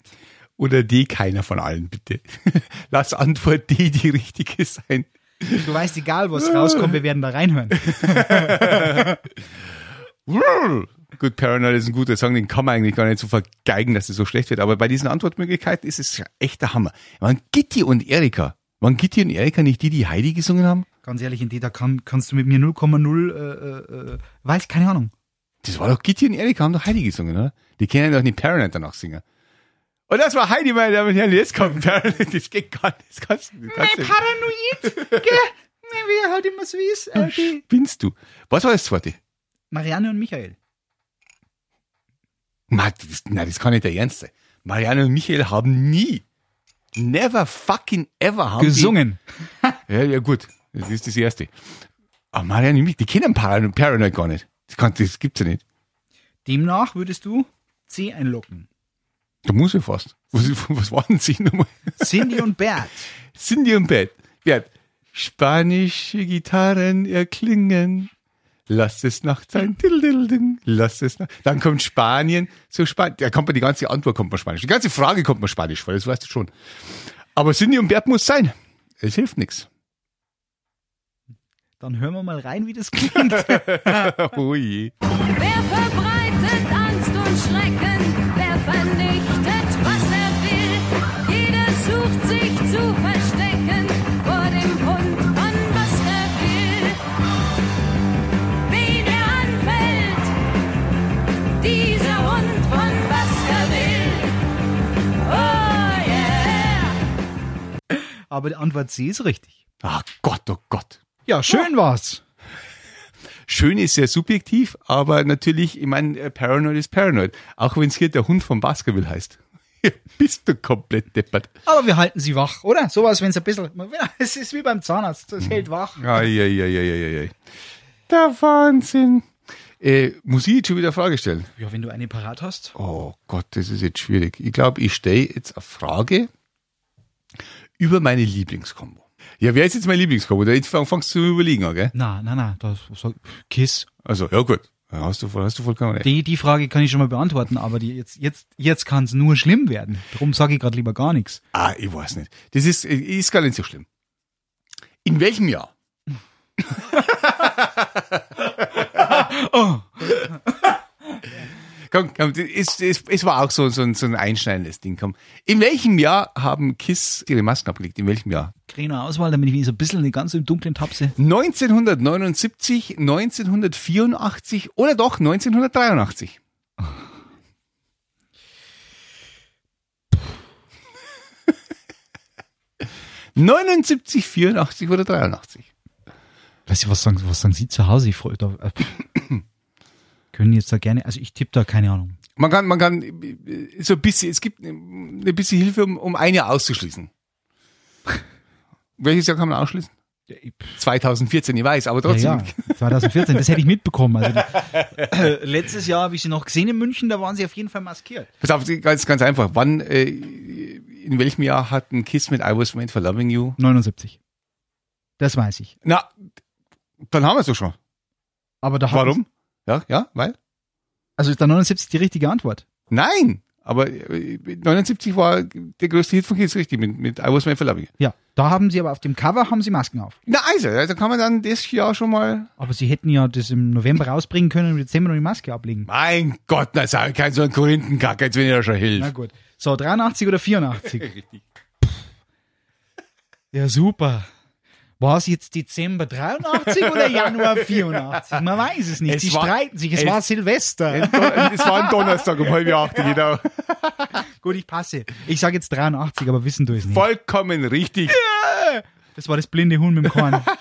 Oder 0.58 0.84
D, 0.84 1.06
keiner 1.06 1.44
von 1.44 1.60
allen, 1.60 1.90
bitte. 1.90 2.20
Lass 2.92 3.14
Antwort 3.14 3.70
D 3.70 3.90
die 3.90 4.10
richtige 4.10 4.66
sein. 4.66 5.06
Du 5.40 5.74
weißt, 5.74 5.98
egal 5.98 6.32
was 6.32 6.54
rauskommt, 6.54 6.94
wir 6.94 7.04
werden 7.04 7.22
da 7.22 7.30
reinhören. 7.30 7.70
Gut, 11.20 11.36
Paranoid 11.36 11.76
ist 11.76 11.88
ein 11.88 11.94
guter 11.94 12.18
Song, 12.18 12.34
den 12.34 12.48
kann 12.48 12.66
man 12.66 12.76
eigentlich 12.76 12.96
gar 12.96 13.06
nicht 13.06 13.20
so 13.20 13.28
vergeigen, 13.28 13.94
dass 13.94 14.10
es 14.10 14.16
so 14.16 14.26
schlecht 14.26 14.50
wird. 14.50 14.60
Aber 14.60 14.78
bei 14.78 14.88
diesen 14.88 15.08
Antwortmöglichkeiten 15.08 15.88
ist 15.88 16.00
es 16.00 16.24
echt 16.40 16.62
der 16.62 16.74
Hammer. 16.74 16.92
Waren 17.20 17.42
Gitti 17.52 17.84
und 17.84 18.08
Erika, 18.08 18.56
waren 18.80 18.98
Gitti 18.98 19.22
und 19.22 19.30
Erika 19.30 19.64
nicht 19.64 19.82
die, 19.82 19.90
die 19.90 20.08
Heidi 20.08 20.34
gesungen 20.34 20.66
haben? 20.66 20.86
Ganz 21.02 21.22
ehrlich, 21.22 21.42
in 21.42 21.50
die, 21.50 21.60
da 21.60 21.70
kann, 21.70 22.06
kannst 22.06 22.32
du 22.32 22.36
mit 22.36 22.48
mir 22.48 22.60
0,0, 22.60 23.32
äh, 23.32 23.38
äh, 23.38 24.14
äh, 24.14 24.18
weiß, 24.44 24.68
keine 24.68 24.90
Ahnung. 24.90 25.12
Das 25.66 25.80
war 25.80 25.90
doch 25.90 26.00
Gitti 26.00 26.28
und 26.28 26.34
Erika 26.34 26.64
haben 26.64 26.74
doch 26.74 26.86
Heidi 26.86 27.04
gesungen, 27.04 27.36
oder? 27.36 27.54
Die 27.80 27.88
können 27.88 28.12
doch 28.12 28.22
nicht 28.22 28.38
Paranoid 28.38 28.74
danach 28.74 28.94
singen. 28.94 29.22
Und 30.14 30.20
das 30.20 30.36
war 30.36 30.48
Heidi, 30.48 30.74
meine 30.74 30.94
Damen 30.94 31.10
und 31.10 31.16
Herren. 31.16 31.32
Jetzt 31.32 31.56
kommt 31.56 31.84
Paranoid. 31.84 32.32
Das 32.36 32.48
geht 32.48 32.70
gar 32.70 32.90
nicht. 32.90 33.04
Das 33.10 33.20
kannst, 33.20 33.52
das 33.52 33.74
kannst 33.74 33.98
du 33.98 34.04
Paranoid, 34.04 35.10
gell? 35.10 35.40
Wie 35.90 36.32
halt 36.32 36.46
immer 36.46 36.68
so 36.68 36.78
ist. 36.78 37.10
Die 37.16 37.64
Spinnst 37.66 38.04
du? 38.04 38.12
Was 38.48 38.64
war 38.64 38.74
das 38.74 38.84
zweite? 38.84 39.16
Marianne 39.72 40.12
und 40.12 40.20
Michael. 40.20 40.56
Ma, 42.68 42.92
das, 42.92 43.24
nein, 43.28 43.48
das 43.48 43.58
kann 43.58 43.74
nicht 43.74 43.86
der 43.86 43.94
Ernst 43.96 44.20
sein. 44.20 44.30
Marianne 44.64 45.04
und 45.04 45.14
Michael 45.14 45.46
haben 45.50 45.90
nie, 45.90 46.22
never 46.96 47.48
fucking 47.48 48.08
ever 48.20 48.52
haben 48.52 48.64
Gesungen. 48.64 49.18
Die, 49.88 49.94
ja, 49.94 50.04
ja, 50.04 50.20
gut. 50.20 50.48
Das 50.74 50.92
ist 50.92 51.08
das 51.08 51.18
Erste. 51.18 51.48
Aber 52.30 52.44
Marianne 52.44 52.78
und 52.78 52.86
Michael, 52.86 52.98
die 52.98 53.12
kennen 53.12 53.34
Paranoid, 53.34 53.74
Paranoid 53.74 54.14
gar 54.14 54.28
nicht. 54.28 54.48
Das, 54.68 54.78
kann, 54.78 54.94
das 54.96 55.18
gibt's 55.18 55.40
ja 55.40 55.48
nicht. 55.48 55.66
Demnach 56.48 56.94
würdest 56.94 57.26
du 57.26 57.48
C 57.88 58.14
einloggen. 58.14 58.68
Da 59.44 59.54
muss 59.54 59.74
ich 59.74 59.84
fast. 59.84 60.16
Was, 60.32 60.50
was 60.70 60.92
waren 60.92 61.20
sie 61.20 61.36
nochmal? 61.40 61.68
Cindy 62.04 62.42
und 62.42 62.58
Bert. 62.58 62.90
Cindy 63.38 63.76
und 63.76 63.88
Bert. 63.88 64.12
Bert. 64.44 64.70
Spanische 65.12 66.26
Gitarren 66.26 67.06
erklingen. 67.06 68.10
Lass 68.68 69.04
es 69.04 69.24
Nacht 69.24 69.52
sein. 69.52 69.76
Lass 70.64 71.02
es 71.02 71.20
Nacht. 71.20 71.32
Dann 71.44 71.60
kommt 71.60 71.84
Spanien. 71.84 72.48
So 72.70 72.86
Spanien. 72.86 73.18
Da 73.18 73.30
kommt 73.30 73.48
man 73.50 73.54
die 73.54 73.60
ganze 73.62 73.90
Antwort 73.90 74.16
kommt 74.16 74.32
man 74.32 74.38
Spanisch. 74.38 74.62
Die 74.62 74.68
ganze 74.68 74.90
Frage 74.90 75.24
kommt 75.24 75.42
man 75.42 75.50
Spanisch 75.50 75.84
vor. 75.84 75.94
Das 75.94 76.08
weißt 76.08 76.24
du 76.24 76.28
schon. 76.28 76.50
Aber 77.36 77.54
Cindy 77.54 77.78
und 77.78 77.90
Bert 77.90 78.08
muss 78.08 78.26
sein. 78.26 78.54
Es 79.00 79.16
hilft 79.16 79.38
nichts. 79.38 79.68
Dann 81.80 82.00
hören 82.00 82.14
wir 82.14 82.24
mal 82.24 82.40
rein, 82.40 82.66
wie 82.66 82.74
das 82.74 82.90
klingt. 82.90 83.14
Oh 84.38 84.56
je. 84.56 84.92
Wer 85.02 85.64
verbreitet 85.64 86.13
Aber 108.34 108.50
die 108.50 108.56
Antwort 108.56 108.90
C 108.90 109.10
ist 109.10 109.24
richtig. 109.26 109.68
Ach 109.84 110.02
Gott, 110.24 110.42
oh 110.50 110.58
Gott. 110.70 111.02
Ja, 111.28 111.44
schön 111.44 111.78
war's. 111.78 112.24
Schön 113.46 113.78
ist 113.78 113.94
sehr 113.94 114.08
subjektiv, 114.08 114.76
aber 114.88 115.24
natürlich, 115.24 115.80
ich 115.80 115.86
meine, 115.86 116.18
äh, 116.18 116.32
Paranoid 116.32 116.76
ist 116.76 116.88
Paranoid. 116.88 117.38
Auch 117.58 117.78
wenn 117.78 117.90
es 117.90 117.96
hier 117.96 118.10
der 118.10 118.28
Hund 118.28 118.44
von 118.44 118.60
Baskerville 118.60 119.08
heißt. 119.08 119.38
Bist 120.18 120.48
du 120.48 120.56
komplett 120.56 121.16
deppert. 121.16 121.48
Aber 121.66 121.86
wir 121.86 121.96
halten 121.96 122.20
sie 122.20 122.34
wach, 122.34 122.64
oder? 122.64 122.90
Sowas, 122.90 123.22
wenn 123.22 123.30
es 123.30 123.38
ein 123.38 123.44
bisschen, 123.44 123.70
es 124.18 124.36
ist 124.36 124.52
wie 124.54 124.64
beim 124.64 124.82
Zahnarzt, 124.82 125.32
das 125.32 125.48
hält 125.48 125.70
wach. 125.70 126.02
Eieieiei. 126.04 127.30
Der 128.10 128.36
Wahnsinn. 128.40 129.22
Äh, 129.80 130.14
muss 130.24 130.48
ich 130.48 130.56
jetzt 130.56 130.70
schon 130.70 130.78
wieder 130.78 130.88
eine 130.88 130.94
Frage 130.94 131.20
stellen? 131.20 131.46
Ja, 131.60 131.72
wenn 131.72 131.84
du 131.84 131.90
eine 131.90 132.08
parat 132.08 132.42
hast. 132.42 132.74
Oh 132.74 133.14
Gott, 133.28 133.46
das 133.52 133.70
ist 133.70 133.82
jetzt 133.82 134.00
schwierig. 134.00 134.40
Ich 134.40 134.54
glaube, 134.54 134.82
ich 134.82 134.96
stelle 134.96 135.32
jetzt 135.36 135.56
eine 135.56 135.62
Frage 135.62 136.30
über 137.84 138.00
meine 138.00 138.24
Lieblingskombo. 138.24 139.02
Ja, 139.40 139.56
wer 139.56 139.66
ist 139.66 139.74
jetzt 139.76 139.88
mein 139.88 140.00
Lieblingskombo? 140.00 140.44
Da 140.46 140.54
fangst 140.86 141.14
du 141.16 141.20
zu 141.20 141.26
überlegen, 141.26 141.62
gell? 141.74 141.92
Na, 141.94 142.22
na, 142.24 142.36
na, 142.36 142.56
das 142.60 142.80
Kiss. 143.50 143.86
Also, 144.04 144.28
ja 144.30 144.42
gut. 144.42 144.62
Hast 144.90 145.24
du, 145.24 145.28
voll- 145.28 145.44
hast 145.44 145.58
du 145.58 145.64
vollkommen 145.64 145.94
recht. 145.94 146.06
Die, 146.06 146.24
die 146.24 146.38
Frage 146.38 146.68
kann 146.68 146.84
ich 146.84 146.92
schon 146.92 147.00
mal 147.00 147.08
beantworten, 147.08 147.58
aber 147.58 147.80
die 147.80 147.96
jetzt, 147.96 148.18
jetzt, 148.18 148.48
jetzt 148.58 148.86
kann 148.86 149.06
es 149.06 149.14
nur 149.14 149.36
schlimm 149.36 149.68
werden. 149.68 149.98
Darum 150.14 150.34
sage 150.34 150.54
ich 150.54 150.60
gerade 150.60 150.76
lieber 150.76 150.94
gar 150.94 151.14
nichts. 151.14 151.42
Ah, 151.52 151.74
ich 151.78 151.92
weiß 151.92 152.18
nicht. 152.18 152.32
Das 152.52 152.66
ist, 152.66 152.86
ist 152.86 153.32
gar 153.32 153.42
nicht 153.42 153.56
so 153.56 153.64
schlimm. 153.64 153.88
In 155.04 155.20
welchem 155.20 155.48
Jahr? 155.48 155.74
Komm, 161.94 162.12
komm, 162.12 162.34
es, 162.36 162.82
es, 162.82 163.04
es 163.08 163.24
war 163.24 163.44
auch 163.44 163.52
so, 163.52 163.70
so, 163.70 163.84
ein, 163.84 163.94
so 163.94 164.08
ein 164.08 164.16
einschneidendes 164.16 164.80
Ding. 164.80 164.98
Komm. 164.98 165.14
In 165.46 165.60
welchem 165.62 166.00
Jahr 166.00 166.32
haben 166.36 166.76
Kiss 166.80 167.24
ihre 167.30 167.44
Masken 167.44 167.70
abgelegt? 167.70 168.00
In 168.00 168.08
welchem 168.08 168.32
Jahr? 168.32 168.56
Kleine 168.68 169.04
Auswahl, 169.04 169.30
damit 169.30 169.50
ich 169.50 169.54
mich 169.54 169.66
so 169.66 169.72
ein 169.72 169.78
bisschen 169.78 170.00
in 170.00 170.06
die 170.06 170.10
ganze 170.10 170.42
dunklen 170.42 170.74
Tapse. 170.74 171.12
1979, 171.20 172.98
1984 172.98 174.76
oder 174.76 174.96
doch 174.96 175.20
1983? 175.20 176.40
79, 183.36 184.26
84 184.26 184.90
oder 184.90 185.04
83? 185.04 185.76
Weißt 186.66 186.86
du, 186.86 186.90
was 186.90 187.04
sagen, 187.04 187.22
was 187.26 187.42
sagen 187.42 187.54
Sie 187.54 187.68
zu 187.68 187.86
Hause? 187.86 188.10
Ich 188.10 188.16
freu, 188.16 188.34
da, 188.36 188.56
äh, 188.62 188.72
können 190.34 190.52
jetzt 190.52 190.72
da 190.72 190.78
gerne, 190.78 191.06
also 191.06 191.22
ich 191.22 191.34
tippe 191.34 191.52
da 191.54 191.64
keine 191.64 191.92
Ahnung. 191.92 192.18
Man 192.36 192.52
kann, 192.52 192.66
man 192.66 192.80
kann 192.80 193.02
so 193.80 193.94
ein 193.94 194.02
bisschen, 194.02 194.32
es 194.32 194.42
gibt 194.42 194.66
eine 194.66 195.34
bisschen 195.34 195.62
Hilfe, 195.62 195.86
um, 195.86 195.98
um 195.98 196.16
ein 196.16 196.34
Jahr 196.34 196.50
auszuschließen. 196.50 197.10
Welches 198.98 199.28
Jahr 199.28 199.38
kann 199.38 199.48
man 199.50 199.60
ausschließen? 199.60 199.90
2014, 200.80 201.56
ich 201.56 201.64
weiß, 201.64 201.88
aber 201.88 202.02
trotzdem. 202.02 202.40
Ja, 202.40 202.44
ja, 202.70 202.76
2014, 202.76 203.36
das 203.36 203.48
hätte 203.50 203.60
ich 203.60 203.66
mitbekommen. 203.66 204.24
Also, 204.24 204.40
äh, 204.98 205.44
letztes 205.46 205.86
Jahr 205.86 206.04
habe 206.04 206.16
ich 206.16 206.22
sie 206.22 206.30
noch 206.30 206.46
gesehen 206.46 206.70
in 206.70 206.78
München, 206.78 207.10
da 207.10 207.20
waren 207.20 207.36
sie 207.36 207.46
auf 207.46 207.54
jeden 207.54 207.70
Fall 207.70 207.82
maskiert. 207.82 208.28
Pass 208.40 208.50
auf, 208.50 208.64
ganz, 208.82 209.06
ganz 209.06 209.22
einfach. 209.22 209.52
Wann, 209.54 209.82
äh, 209.82 210.04
in 210.06 211.20
welchem 211.20 211.44
Jahr 211.44 211.70
hat 211.70 211.92
ein 211.92 212.06
Kiss 212.06 212.32
mit 212.32 212.42
I 212.42 212.56
Was 212.56 212.74
Made 212.74 212.92
for 212.92 213.02
Loving 213.02 213.30
You? 213.30 213.54
79. 213.58 214.20
Das 215.18 215.36
weiß 215.38 215.60
ich. 215.60 215.78
Na, 215.84 216.10
dann 217.12 217.26
haben 217.26 217.36
wir 217.36 217.42
es 217.42 217.48
doch 217.48 217.56
schon. 217.56 217.74
Aber 218.62 218.80
da 218.80 218.92
Warum? 218.92 219.26
Ja, 219.68 219.84
ja, 219.88 220.08
weil? 220.14 220.36
Also 221.16 221.32
ist 221.32 221.40
da 221.42 221.48
79 221.48 221.90
die 221.90 221.98
richtige 221.98 222.30
Antwort? 222.30 222.68
Nein, 222.90 223.42
aber 223.64 223.90
äh, 223.90 224.38
79 224.44 225.16
war 225.16 225.44
der 225.44 225.88
größte 225.90 226.16
Hit 226.18 226.26
von 226.26 226.38
Kiss, 226.38 226.56
richtig, 226.56 226.80
mit, 226.80 226.98
mit 226.98 227.20
I 227.20 227.24
Was 227.28 227.46
Made 227.46 227.56
for 227.56 227.66
Loving. 227.66 227.88
Ja. 227.98 228.14
Da 228.36 228.50
haben 228.50 228.72
sie 228.72 228.80
aber 228.80 228.92
auf 228.92 229.00
dem 229.00 229.16
Cover 229.16 229.50
haben 229.52 229.62
sie 229.62 229.70
Masken 229.70 230.00
auf. 230.02 230.20
Na 230.26 230.40
also, 230.54 230.68
also 230.68 230.96
kann 230.96 231.10
man 231.12 231.20
dann 231.20 231.44
das 231.44 231.70
Jahr 231.72 231.94
schon 231.94 232.10
mal... 232.10 232.48
Aber 232.58 232.74
sie 232.74 232.88
hätten 232.88 233.08
ja 233.10 233.28
das 233.28 233.52
im 233.52 233.70
November 233.70 234.08
rausbringen 234.08 234.50
können 234.50 234.70
und 234.70 234.72
im 234.74 234.78
Dezember 234.80 235.10
noch 235.10 235.16
die 235.16 235.22
Maske 235.22 235.54
ablegen. 235.54 235.86
Mein 235.86 236.38
Gott, 236.48 236.70
na 236.74 236.88
sag 236.88 237.10
ich 237.10 237.16
kein 237.16 237.32
so 237.32 237.44
ein 237.44 237.52
Korinthenkack, 237.52 238.22
als 238.24 238.36
wenn 238.36 238.48
ich 238.48 238.52
da 238.52 238.64
schon 238.64 238.74
Na 238.74 238.80
hilft. 238.80 239.14
gut. 239.14 239.30
So, 239.60 239.76
83 239.76 240.28
oder 240.28 240.40
84? 240.40 241.02
Richtig. 241.16 241.44
Ja, 243.52 243.70
super. 243.70 244.26
War 245.04 245.18
es 245.18 245.28
jetzt 245.28 245.54
Dezember 245.54 246.06
83 246.06 246.84
oder 246.90 247.08
Januar 247.08 247.58
84? 247.66 248.40
Man 248.42 248.58
weiß 248.58 248.88
es 248.88 249.02
nicht. 249.02 249.16
Es 249.16 249.22
Sie 249.22 249.34
war- 249.34 249.44
streiten 249.44 249.78
sich. 249.78 249.92
Es, 249.94 250.00
es- 250.02 250.06
war 250.06 250.22
Silvester. 250.22 250.96
Es 251.54 251.60
war 251.68 251.84
ein 251.84 251.90
Donnerstag 251.90 252.40
um 252.40 252.50
halb 252.50 252.74
acht, 252.74 252.96
genau. 252.96 253.38
Gut, 254.42 254.56
ich 254.56 254.66
passe. 254.66 255.04
Ich 255.28 255.40
sage 255.40 255.56
jetzt 255.56 255.70
83, 255.74 256.28
aber 256.30 256.46
wissen 256.46 256.66
du 256.66 256.74
es 256.74 256.86
nicht. 256.86 256.94
Vollkommen 256.94 257.66
richtig. 257.66 258.10
Das 259.16 259.28
war 259.28 259.36
das 259.36 259.48
blinde 259.48 259.78
Huhn 259.78 259.94
mit 259.94 260.06
dem 260.06 260.12
Korn. 260.12 260.42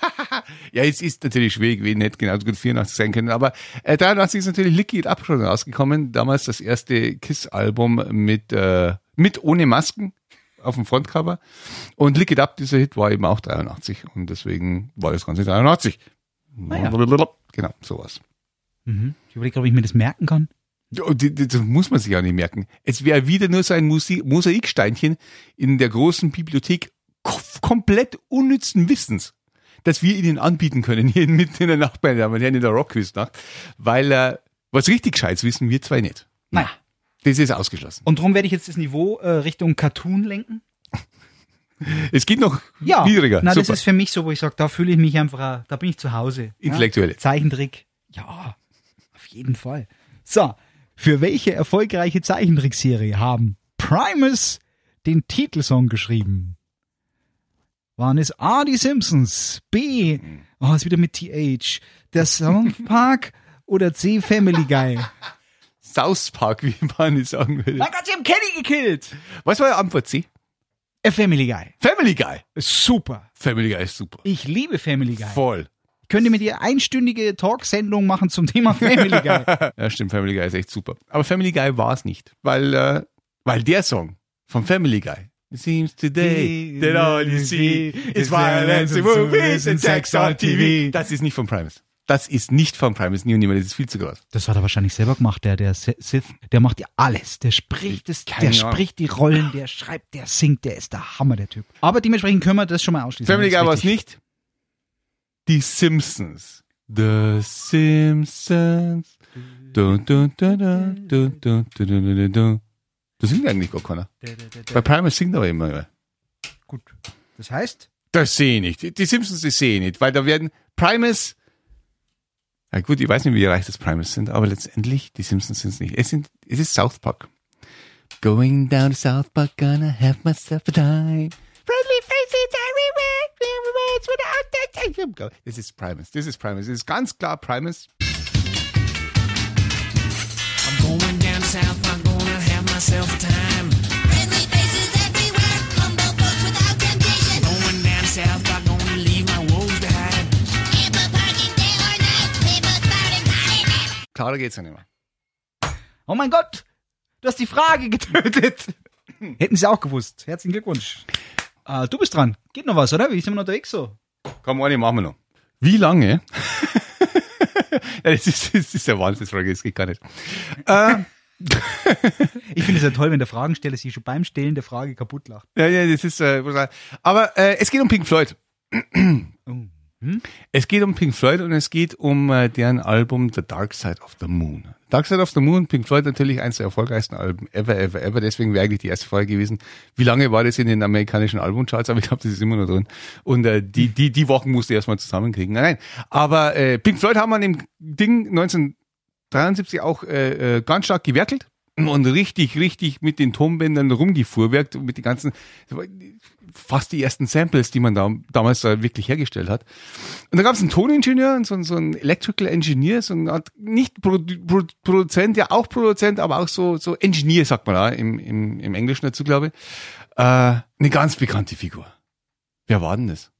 Ja, 0.71 0.83
es 0.83 1.01
ist 1.01 1.23
natürlich 1.23 1.53
schwierig 1.53 1.79
gewesen, 1.79 2.01
hätte 2.01 2.17
genauso 2.17 2.45
gut 2.45 2.57
84 2.57 2.95
sein 2.97 3.11
können, 3.11 3.29
aber 3.29 3.53
äh, 3.83 3.95
83 3.97 4.39
ist 4.39 4.45
natürlich 4.47 4.75
Lick 4.75 4.91
It 4.93 5.05
Up 5.05 5.23
schon 5.25 5.43
rausgekommen. 5.45 6.11
Damals 6.11 6.45
das 6.45 6.59
erste 6.59 7.15
Kiss-Album 7.17 8.03
mit, 8.09 8.51
äh, 8.51 8.95
mit 9.15 9.43
ohne 9.43 9.67
Masken 9.67 10.13
auf 10.63 10.75
dem 10.75 10.85
Frontcover. 10.85 11.39
Und 11.95 12.17
Lick 12.17 12.31
It 12.31 12.39
Up, 12.39 12.57
dieser 12.57 12.77
Hit, 12.77 12.97
war 12.97 13.11
eben 13.11 13.25
auch 13.25 13.39
83 13.39 14.05
und 14.15 14.29
deswegen 14.29 14.91
war 14.95 15.11
das 15.11 15.25
Ganze 15.25 15.43
83. 15.43 15.99
ja. 16.83 16.91
Genau, 17.51 17.73
sowas. 17.81 18.19
Ich 19.29 19.35
überlege, 19.35 19.59
ob 19.59 19.65
ich 19.65 19.71
mir 19.73 19.81
das 19.81 19.93
merken 19.93 20.25
kann. 20.25 20.49
Ja, 20.91 21.03
Das 21.13 21.61
muss 21.61 21.89
man 21.89 21.99
sich 21.99 22.15
auch 22.15 22.21
nicht 22.21 22.33
merken. 22.35 22.67
Es 22.83 23.03
wäre 23.05 23.27
wieder 23.27 23.47
nur 23.47 23.63
so 23.63 23.73
ein 23.73 23.85
Mosaiksteinchen 23.87 25.17
in 25.55 25.77
der 25.77 25.89
großen 25.89 26.31
Bibliothek 26.31 26.91
ko- 27.23 27.39
komplett 27.61 28.19
unnützen 28.27 28.89
Wissens, 28.89 29.33
das 29.83 30.03
wir 30.03 30.15
Ihnen 30.15 30.37
anbieten 30.37 30.81
können 30.81 31.07
hier 31.07 31.27
mitten 31.27 31.63
in 31.63 31.67
der 31.69 31.77
Nacht, 31.77 32.03
und 32.03 32.17
Herren, 32.17 32.55
in 32.55 32.61
der 32.61 32.71
Rockquiz-Nacht, 32.71 33.37
weil 33.77 34.11
äh, 34.11 34.37
was 34.71 34.87
richtig 34.87 35.13
Gescheites 35.13 35.43
wissen 35.43 35.69
wir 35.69 35.81
zwei 35.81 36.01
nicht. 36.01 36.27
Nein. 36.51 36.67
Das 37.23 37.39
ist 37.39 37.51
ausgeschlossen. 37.51 38.01
Und 38.05 38.19
darum 38.19 38.33
werde 38.33 38.45
ich 38.45 38.51
jetzt 38.51 38.67
das 38.67 38.77
Niveau 38.77 39.17
äh, 39.19 39.29
Richtung 39.29 39.75
Cartoon 39.75 40.23
lenken. 40.23 40.61
Es 42.13 42.25
geht 42.25 42.39
noch 42.39 42.61
Ja. 42.79 43.05
niedriger. 43.05 43.41
Na, 43.43 43.53
das 43.53 43.67
ist 43.67 43.81
für 43.81 43.91
mich 43.93 44.11
so, 44.11 44.23
wo 44.23 44.31
ich 44.31 44.39
sage, 44.39 44.53
da 44.57 44.69
fühle 44.69 44.91
ich 44.91 44.97
mich 44.97 45.17
einfach, 45.17 45.65
da 45.67 45.75
bin 45.75 45.89
ich 45.89 45.97
zu 45.97 46.13
Hause. 46.13 46.53
Intellektuelle. 46.59 47.13
Ja? 47.13 47.17
Zeichentrick. 47.17 47.87
Ja, 48.09 48.55
auf 49.13 49.25
jeden 49.27 49.55
Fall. 49.55 49.87
So, 50.23 50.53
für 50.95 51.19
welche 51.19 51.53
erfolgreiche 51.53 52.21
Zeichentrickserie 52.21 53.17
haben 53.17 53.57
Primus 53.77 54.59
den 55.05 55.27
Titelsong 55.27 55.89
geschrieben? 55.89 56.55
Waren 57.97 58.17
es 58.17 58.31
A, 58.39 58.63
die 58.63 58.77
Simpsons, 58.77 59.61
B, 59.69 60.19
oh, 60.59 60.73
ist 60.73 60.85
wieder 60.85 60.97
mit 60.97 61.13
TH, 61.13 61.79
der 62.13 62.25
South 62.25 62.73
Park 62.85 63.33
oder 63.65 63.93
C, 63.93 64.21
Family 64.21 64.63
Guy? 64.65 64.99
South 65.93 66.31
Park, 66.31 66.63
wie 66.63 66.75
man 66.97 67.17
es 67.17 67.31
sagen 67.31 67.57
würde. 67.57 67.73
Mein 67.73 67.91
Gott, 67.91 68.05
sie 68.05 68.11
haben 68.13 68.23
Kenny 68.23 68.53
gekillt! 68.57 69.15
Was 69.43 69.59
war 69.59 69.67
die 69.69 69.75
Antwort 69.75 70.07
C? 70.07 70.25
Äh, 71.03 71.11
Family 71.11 71.47
Guy. 71.47 71.73
Family 71.79 72.15
Guy. 72.15 72.39
Super. 72.55 73.29
Family 73.33 73.69
Guy 73.69 73.83
ist 73.83 73.97
super. 73.97 74.19
Ich 74.23 74.45
liebe 74.45 74.79
Family 74.79 75.15
Guy. 75.15 75.27
Voll. 75.33 75.67
Ich 76.01 76.07
könnte 76.07 76.29
mit 76.29 76.41
ihr 76.41 76.61
einstündige 76.61 77.35
Talksendung 77.35 78.05
machen 78.05 78.29
zum 78.29 78.45
Thema 78.47 78.73
Family 78.73 79.19
Guy. 79.21 79.43
Ja, 79.77 79.89
stimmt, 79.89 80.11
Family 80.11 80.33
Guy 80.35 80.45
ist 80.47 80.53
echt 80.53 80.69
super. 80.69 80.95
Aber 81.09 81.23
Family 81.23 81.51
Guy 81.51 81.77
war 81.77 81.93
es 81.93 82.05
nicht, 82.05 82.33
weil, 82.41 82.73
äh, 82.73 83.01
weil 83.43 83.63
der 83.63 83.83
Song 83.83 84.17
von 84.45 84.65
Family 84.65 84.99
Guy 84.99 85.29
It 85.53 85.59
seems 85.59 85.93
today 85.95 86.79
that 86.81 86.95
all 86.95 87.21
you 87.21 87.37
see 87.37 87.89
is 88.15 88.31
violence 88.31 88.95
in 88.95 89.03
movies 89.03 89.67
and 89.67 89.79
sex 89.79 90.15
on 90.15 90.35
TV. 90.35 90.89
Das 90.89 91.11
ist 91.11 91.21
nicht 91.21 91.35
von 91.35 91.45
Primus. 91.45 91.83
Das 92.05 92.27
ist 92.27 92.51
nicht 92.51 92.75
von 92.75 92.93
Primus. 92.95 93.23
Und 93.23 93.31
nimmer. 93.39 93.55
Das 93.55 93.65
ist 93.65 93.73
viel 93.75 93.87
zu 93.87 93.97
groß. 93.97 94.17
Das 94.31 94.47
hat 94.49 94.57
er 94.57 94.61
wahrscheinlich 94.61 94.93
selber 94.93 95.15
gemacht, 95.15 95.43
der, 95.45 95.55
der 95.55 95.73
Sith. 95.73 96.23
Der 96.51 96.59
macht 96.59 96.79
ja 96.81 96.87
alles. 96.97 97.39
Der 97.39 97.51
spricht 97.51 98.07
Keine 98.25 98.51
der 98.51 98.59
Ahnung. 98.59 98.73
spricht 98.73 98.99
die 98.99 99.05
Rollen, 99.05 99.51
der 99.53 99.67
schreibt, 99.67 100.13
der 100.13 100.25
singt, 100.27 100.65
der 100.65 100.75
ist 100.75 100.91
der 100.91 101.17
Hammer, 101.19 101.37
der 101.37 101.47
Typ. 101.47 101.65
Aber 101.79 102.01
dementsprechend 102.01 102.43
können 102.43 102.57
wir 102.57 102.65
das 102.65 102.83
schon 102.83 102.91
mal 102.91 103.03
ausschließen. 103.03 103.33
Family 103.33 103.49
Das 103.51 103.59
Guy 103.59 103.67
war 103.67 103.73
es 103.75 103.83
nicht. 103.85 104.19
Die 105.47 105.61
Simpsons. 105.61 106.63
The 106.93 107.39
Simpsons. 107.41 109.17
Dun. 109.71 110.05
Das 113.19 113.29
singt 113.29 113.47
eigentlich 113.47 113.71
gar 113.71 113.81
keiner. 113.81 114.09
Bei 114.73 114.81
Primus 114.81 115.15
singt 115.15 115.35
aber 115.35 115.47
immer. 115.47 115.87
Gut. 116.67 116.81
Das 117.37 117.49
heißt, 117.51 117.89
Das 118.11 118.35
sehe 118.35 118.55
ich 118.57 118.61
nicht. 118.61 118.81
Die- 118.81 118.93
Die 118.93 119.05
Simpsons, 119.05 119.41
das 119.41 119.57
sehe 119.57 119.75
ich 119.75 119.79
nicht, 119.81 120.01
weil 120.01 120.11
da 120.11 120.25
werden 120.25 120.51
Primus. 120.75 121.35
Ja 122.73 122.81
gut, 122.81 122.99
ich 122.99 123.07
weiß 123.07 123.25
nicht, 123.25 123.35
wie 123.35 123.45
reich 123.45 123.67
das 123.67 123.77
Primus 123.77 124.13
sind, 124.13 124.31
aber 124.31 124.47
letztendlich, 124.47 125.13
die 125.13 125.21
Simpsons 125.21 125.59
sind 125.59 125.75
es 125.75 125.79
nicht. 125.79 125.95
Es 125.95 126.09
sind, 126.09 126.31
es 126.47 126.57
ist 126.57 126.73
South 126.73 126.97
Park. 126.97 127.27
Going 128.21 128.67
down 128.67 128.89
to 128.89 128.95
South 128.95 129.31
Park, 129.31 129.51
gonna 129.57 129.91
have 129.91 130.17
myself 130.23 130.63
a 130.67 130.71
time. 130.71 131.29
Friendly 131.65 132.01
faces 132.01 132.49
everywhere, 132.71 133.29
everywhere, 133.41 133.97
it's 133.97 134.07
without 134.07 134.45
that 134.53 134.73
time. 134.73 135.31
Das 135.45 135.57
ist 135.59 135.77
Primus, 135.77 136.09
das 136.09 136.25
ist 136.25 136.37
Primus, 136.39 136.65
das 136.65 136.73
ist 136.73 136.87
ganz 136.87 137.15
klar 137.15 137.37
Primus. 137.37 137.87
I'm 140.65 140.81
going 140.81 141.19
down 141.19 141.41
south, 141.43 141.79
I'm 141.83 142.01
gonna 142.03 142.39
have 142.39 142.65
myself 142.73 143.13
a 143.13 143.17
time. 143.19 143.52
Klarer 154.13 154.37
geht's 154.37 154.55
ja 154.55 154.63
nicht 154.63 154.73
mehr. 154.73 154.85
oh 156.05 156.15
mein 156.15 156.29
Gott, 156.29 156.65
du 157.21 157.27
hast 157.27 157.39
die 157.39 157.47
Frage 157.47 157.89
getötet. 157.89 158.67
Hätten 159.39 159.55
sie 159.55 159.67
auch 159.67 159.79
gewusst. 159.79 160.27
Herzlichen 160.27 160.53
Glückwunsch. 160.53 161.05
Äh, 161.65 161.87
du 161.87 161.97
bist 161.97 162.13
dran. 162.13 162.37
Geht 162.53 162.65
noch 162.65 162.75
was, 162.75 162.93
oder? 162.93 163.11
Wie 163.11 163.21
sind 163.21 163.33
wir 163.33 163.35
noch 163.35 163.41
unterwegs 163.41 163.71
so? 163.71 163.97
Komm, 164.43 164.61
eine 164.61 164.77
machen 164.77 164.97
wir 164.97 165.01
noch. 165.01 165.15
Wie 165.59 165.77
lange? 165.77 166.21
ja, 167.71 167.79
das 168.03 168.27
ist, 168.27 168.53
das 168.53 168.75
ist 168.75 168.89
eine 168.89 168.99
Wahnsinnsfrage, 168.99 169.49
das 169.49 169.63
geht 169.63 169.75
gar 169.75 169.87
nicht. 169.87 170.01
Ich 172.55 172.63
finde 172.63 172.77
es 172.77 172.83
ja 172.83 172.91
toll, 172.91 173.11
wenn 173.11 173.19
der 173.19 173.27
Fragensteller 173.27 173.75
sich 173.75 173.93
schon 173.93 174.03
beim 174.03 174.23
Stellen 174.23 174.55
der 174.55 174.63
Frage 174.63 174.95
kaputt 174.95 175.27
lacht. 175.27 175.45
Ja, 175.57 175.67
ja, 175.67 175.85
das 175.91 176.05
ist. 176.05 176.21
Äh, 176.21 176.41
brutal. 176.41 176.69
aber 177.01 177.37
äh, 177.37 177.57
es 177.57 177.69
geht 177.69 177.81
um 177.81 177.89
Pink 177.89 178.07
Floyd. 178.07 178.37
Es 180.51 180.67
geht 180.67 180.83
um 180.83 180.95
Pink 180.95 181.13
Floyd 181.13 181.41
und 181.41 181.51
es 181.51 181.69
geht 181.69 181.95
um 181.95 182.29
äh, 182.31 182.49
deren 182.49 182.79
Album 182.79 183.31
The 183.33 183.41
Dark 183.45 183.73
Side 183.73 184.01
of 184.03 184.15
the 184.19 184.27
Moon. 184.27 184.65
Dark 184.89 185.07
Side 185.07 185.21
of 185.21 185.29
the 185.31 185.39
Moon, 185.39 185.67
Pink 185.67 185.87
Floyd 185.87 186.05
natürlich 186.05 186.41
eines 186.41 186.57
der 186.57 186.65
erfolgreichsten 186.65 187.15
Alben 187.15 187.47
ever, 187.51 187.75
ever, 187.77 188.01
ever. 188.01 188.21
Deswegen 188.21 188.53
wäre 188.53 188.65
eigentlich 188.65 188.81
die 188.81 188.89
erste 188.89 189.07
Frage 189.07 189.25
gewesen, 189.25 189.59
wie 189.95 190.03
lange 190.03 190.31
war 190.31 190.43
das 190.43 190.59
in 190.59 190.67
den 190.67 190.83
amerikanischen 190.83 191.39
Albumcharts? 191.39 191.89
Aber 191.89 191.99
ich 191.99 192.07
glaube, 192.07 192.21
das 192.21 192.31
ist 192.31 192.41
immer 192.41 192.57
noch 192.57 192.67
drin. 192.67 192.87
Und 193.23 193.45
äh, 193.45 193.63
die, 193.63 193.87
die, 193.89 194.11
die 194.11 194.27
Wochen 194.27 194.51
musste 194.51 194.73
ich 194.73 194.75
erstmal 194.75 194.99
zusammenkriegen. 194.99 195.53
Nein, 195.53 195.63
nein. 195.63 195.77
Aber 196.09 196.55
äh, 196.55 196.77
Pink 196.77 196.99
Floyd 196.99 197.15
haben 197.15 197.33
an 197.33 197.41
dem 197.41 197.57
Ding 197.79 198.35
73 199.31 199.81
auch 199.81 200.03
äh, 200.03 200.57
äh, 200.57 200.61
ganz 200.61 200.85
stark 200.85 201.03
gewerkelt 201.03 201.47
und 201.75 202.05
richtig, 202.05 202.55
richtig 202.57 203.01
mit 203.01 203.17
den 203.17 203.33
Tonbändern 203.33 203.89
rumgefuhrwerkt 203.89 204.75
und 204.75 204.85
mit 204.85 204.97
den 204.97 205.03
ganzen, 205.03 205.31
fast 206.53 206.91
die 206.91 207.01
ersten 207.01 207.25
Samples, 207.25 207.71
die 207.71 207.79
man 207.79 207.95
da, 207.95 208.11
damals 208.31 208.61
da 208.61 208.83
wirklich 208.83 209.09
hergestellt 209.09 209.49
hat. 209.49 209.65
Und 210.31 210.37
da 210.37 210.43
gab 210.43 210.53
es 210.53 210.61
einen 210.61 210.69
Toningenieur, 210.69 211.43
so, 211.43 211.61
so 211.63 211.75
ein 211.75 211.95
Electrical 211.95 212.47
Engineer, 212.47 213.01
so 213.01 213.15
ein 213.15 213.27
Art, 213.27 213.49
nicht 213.57 214.01
Produ 214.01 214.37
Pro 214.45 214.61
Produzent, 214.83 215.35
ja 215.35 215.49
auch 215.49 215.67
Produzent, 215.67 216.19
aber 216.19 216.39
auch 216.39 216.47
so, 216.47 216.77
so 216.77 216.95
Engineer, 216.95 217.45
sagt 217.45 217.65
man 217.65 217.75
da 217.75 217.89
im, 217.89 218.19
im, 218.19 218.59
im 218.59 218.75
Englischen 218.75 219.05
dazu, 219.07 219.23
glaube 219.23 219.47
ich. 219.47 219.53
Äh, 220.15 220.23
eine 220.23 220.89
ganz 220.91 221.15
bekannte 221.15 221.55
Figur. 221.55 221.87
Wer 222.67 222.81
war 222.81 222.95
denn 222.95 223.07
das? 223.07 223.31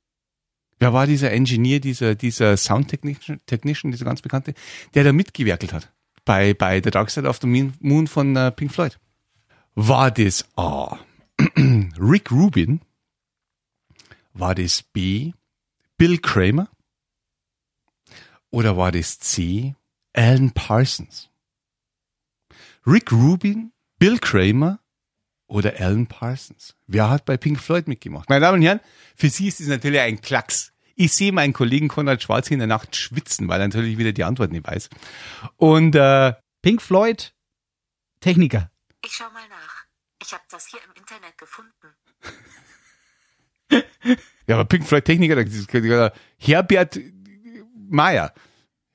Wer 0.79 0.91
war 0.91 1.05
dieser 1.05 1.31
Engineer, 1.31 1.79
dieser, 1.79 2.15
dieser 2.15 2.57
Soundtechnician, 2.57 3.39
Technician, 3.45 3.91
dieser 3.91 4.05
ganz 4.05 4.21
bekannte, 4.21 4.55
der 4.95 5.03
da 5.03 5.13
mitgewerkelt 5.13 5.71
hat? 5.71 5.93
Bei, 6.25 6.53
bei 6.53 6.81
The 6.83 6.91
Dark 6.91 7.09
Side 7.09 7.27
of 7.27 7.39
the 7.41 7.47
Moon- 7.47 8.07
von 8.07 8.35
äh, 8.35 8.51
Pink 8.51 8.71
Floyd. 8.71 8.99
War 9.75 10.11
das 10.11 10.45
A. 10.55 10.99
Rick 11.57 12.31
Rubin? 12.31 12.81
War 14.33 14.55
das 14.55 14.83
B. 14.83 15.33
Bill 15.97 16.17
Kramer? 16.17 16.69
Oder 18.49 18.77
war 18.77 18.91
das 18.91 19.19
C. 19.19 19.75
Alan 20.13 20.51
Parsons? 20.51 21.29
Rick 22.85 23.11
Rubin, 23.11 23.71
Bill 23.97 24.19
Kramer 24.19 24.79
oder 25.47 25.79
Alan 25.79 26.07
Parsons? 26.07 26.75
Wer 26.85 27.09
hat 27.09 27.25
bei 27.25 27.37
Pink 27.37 27.59
Floyd 27.59 27.87
mitgemacht? 27.87 28.29
Meine 28.29 28.41
Damen 28.41 28.59
und 28.59 28.65
Herren, 28.65 28.81
für 29.15 29.29
Sie 29.29 29.47
ist 29.47 29.59
es 29.61 29.67
natürlich 29.67 30.01
ein 30.01 30.21
Klacks. 30.21 30.72
Ich 30.95 31.13
sehe 31.13 31.31
meinen 31.31 31.53
Kollegen 31.53 31.87
Konrad 31.87 32.21
Schwarz 32.21 32.51
in 32.51 32.59
der 32.59 32.67
Nacht 32.67 32.95
schwitzen, 32.95 33.47
weil 33.47 33.59
er 33.59 33.67
natürlich 33.67 33.97
wieder 33.97 34.11
die 34.11 34.23
Antwort 34.23 34.51
nicht 34.51 34.67
weiß. 34.67 34.89
Und 35.57 35.95
äh, 35.95 36.33
Pink 36.61 36.81
Floyd, 36.81 37.33
Techniker. 38.19 38.69
Ich 39.03 39.13
schau 39.13 39.25
mal 39.33 39.47
nach. 39.49 39.83
Ich 40.21 40.31
habe 40.31 40.43
das 40.49 40.67
hier 40.67 40.79
im 40.85 40.93
Internet 40.95 41.37
gefunden. 41.37 41.71
ja, 44.47 44.55
aber 44.55 44.65
Pink 44.65 44.85
Floyd 44.87 45.03
Techniker, 45.05 45.35
das 45.43 45.53
ist- 45.53 45.69
Herbert 46.37 46.99
Meyer. 47.89 48.33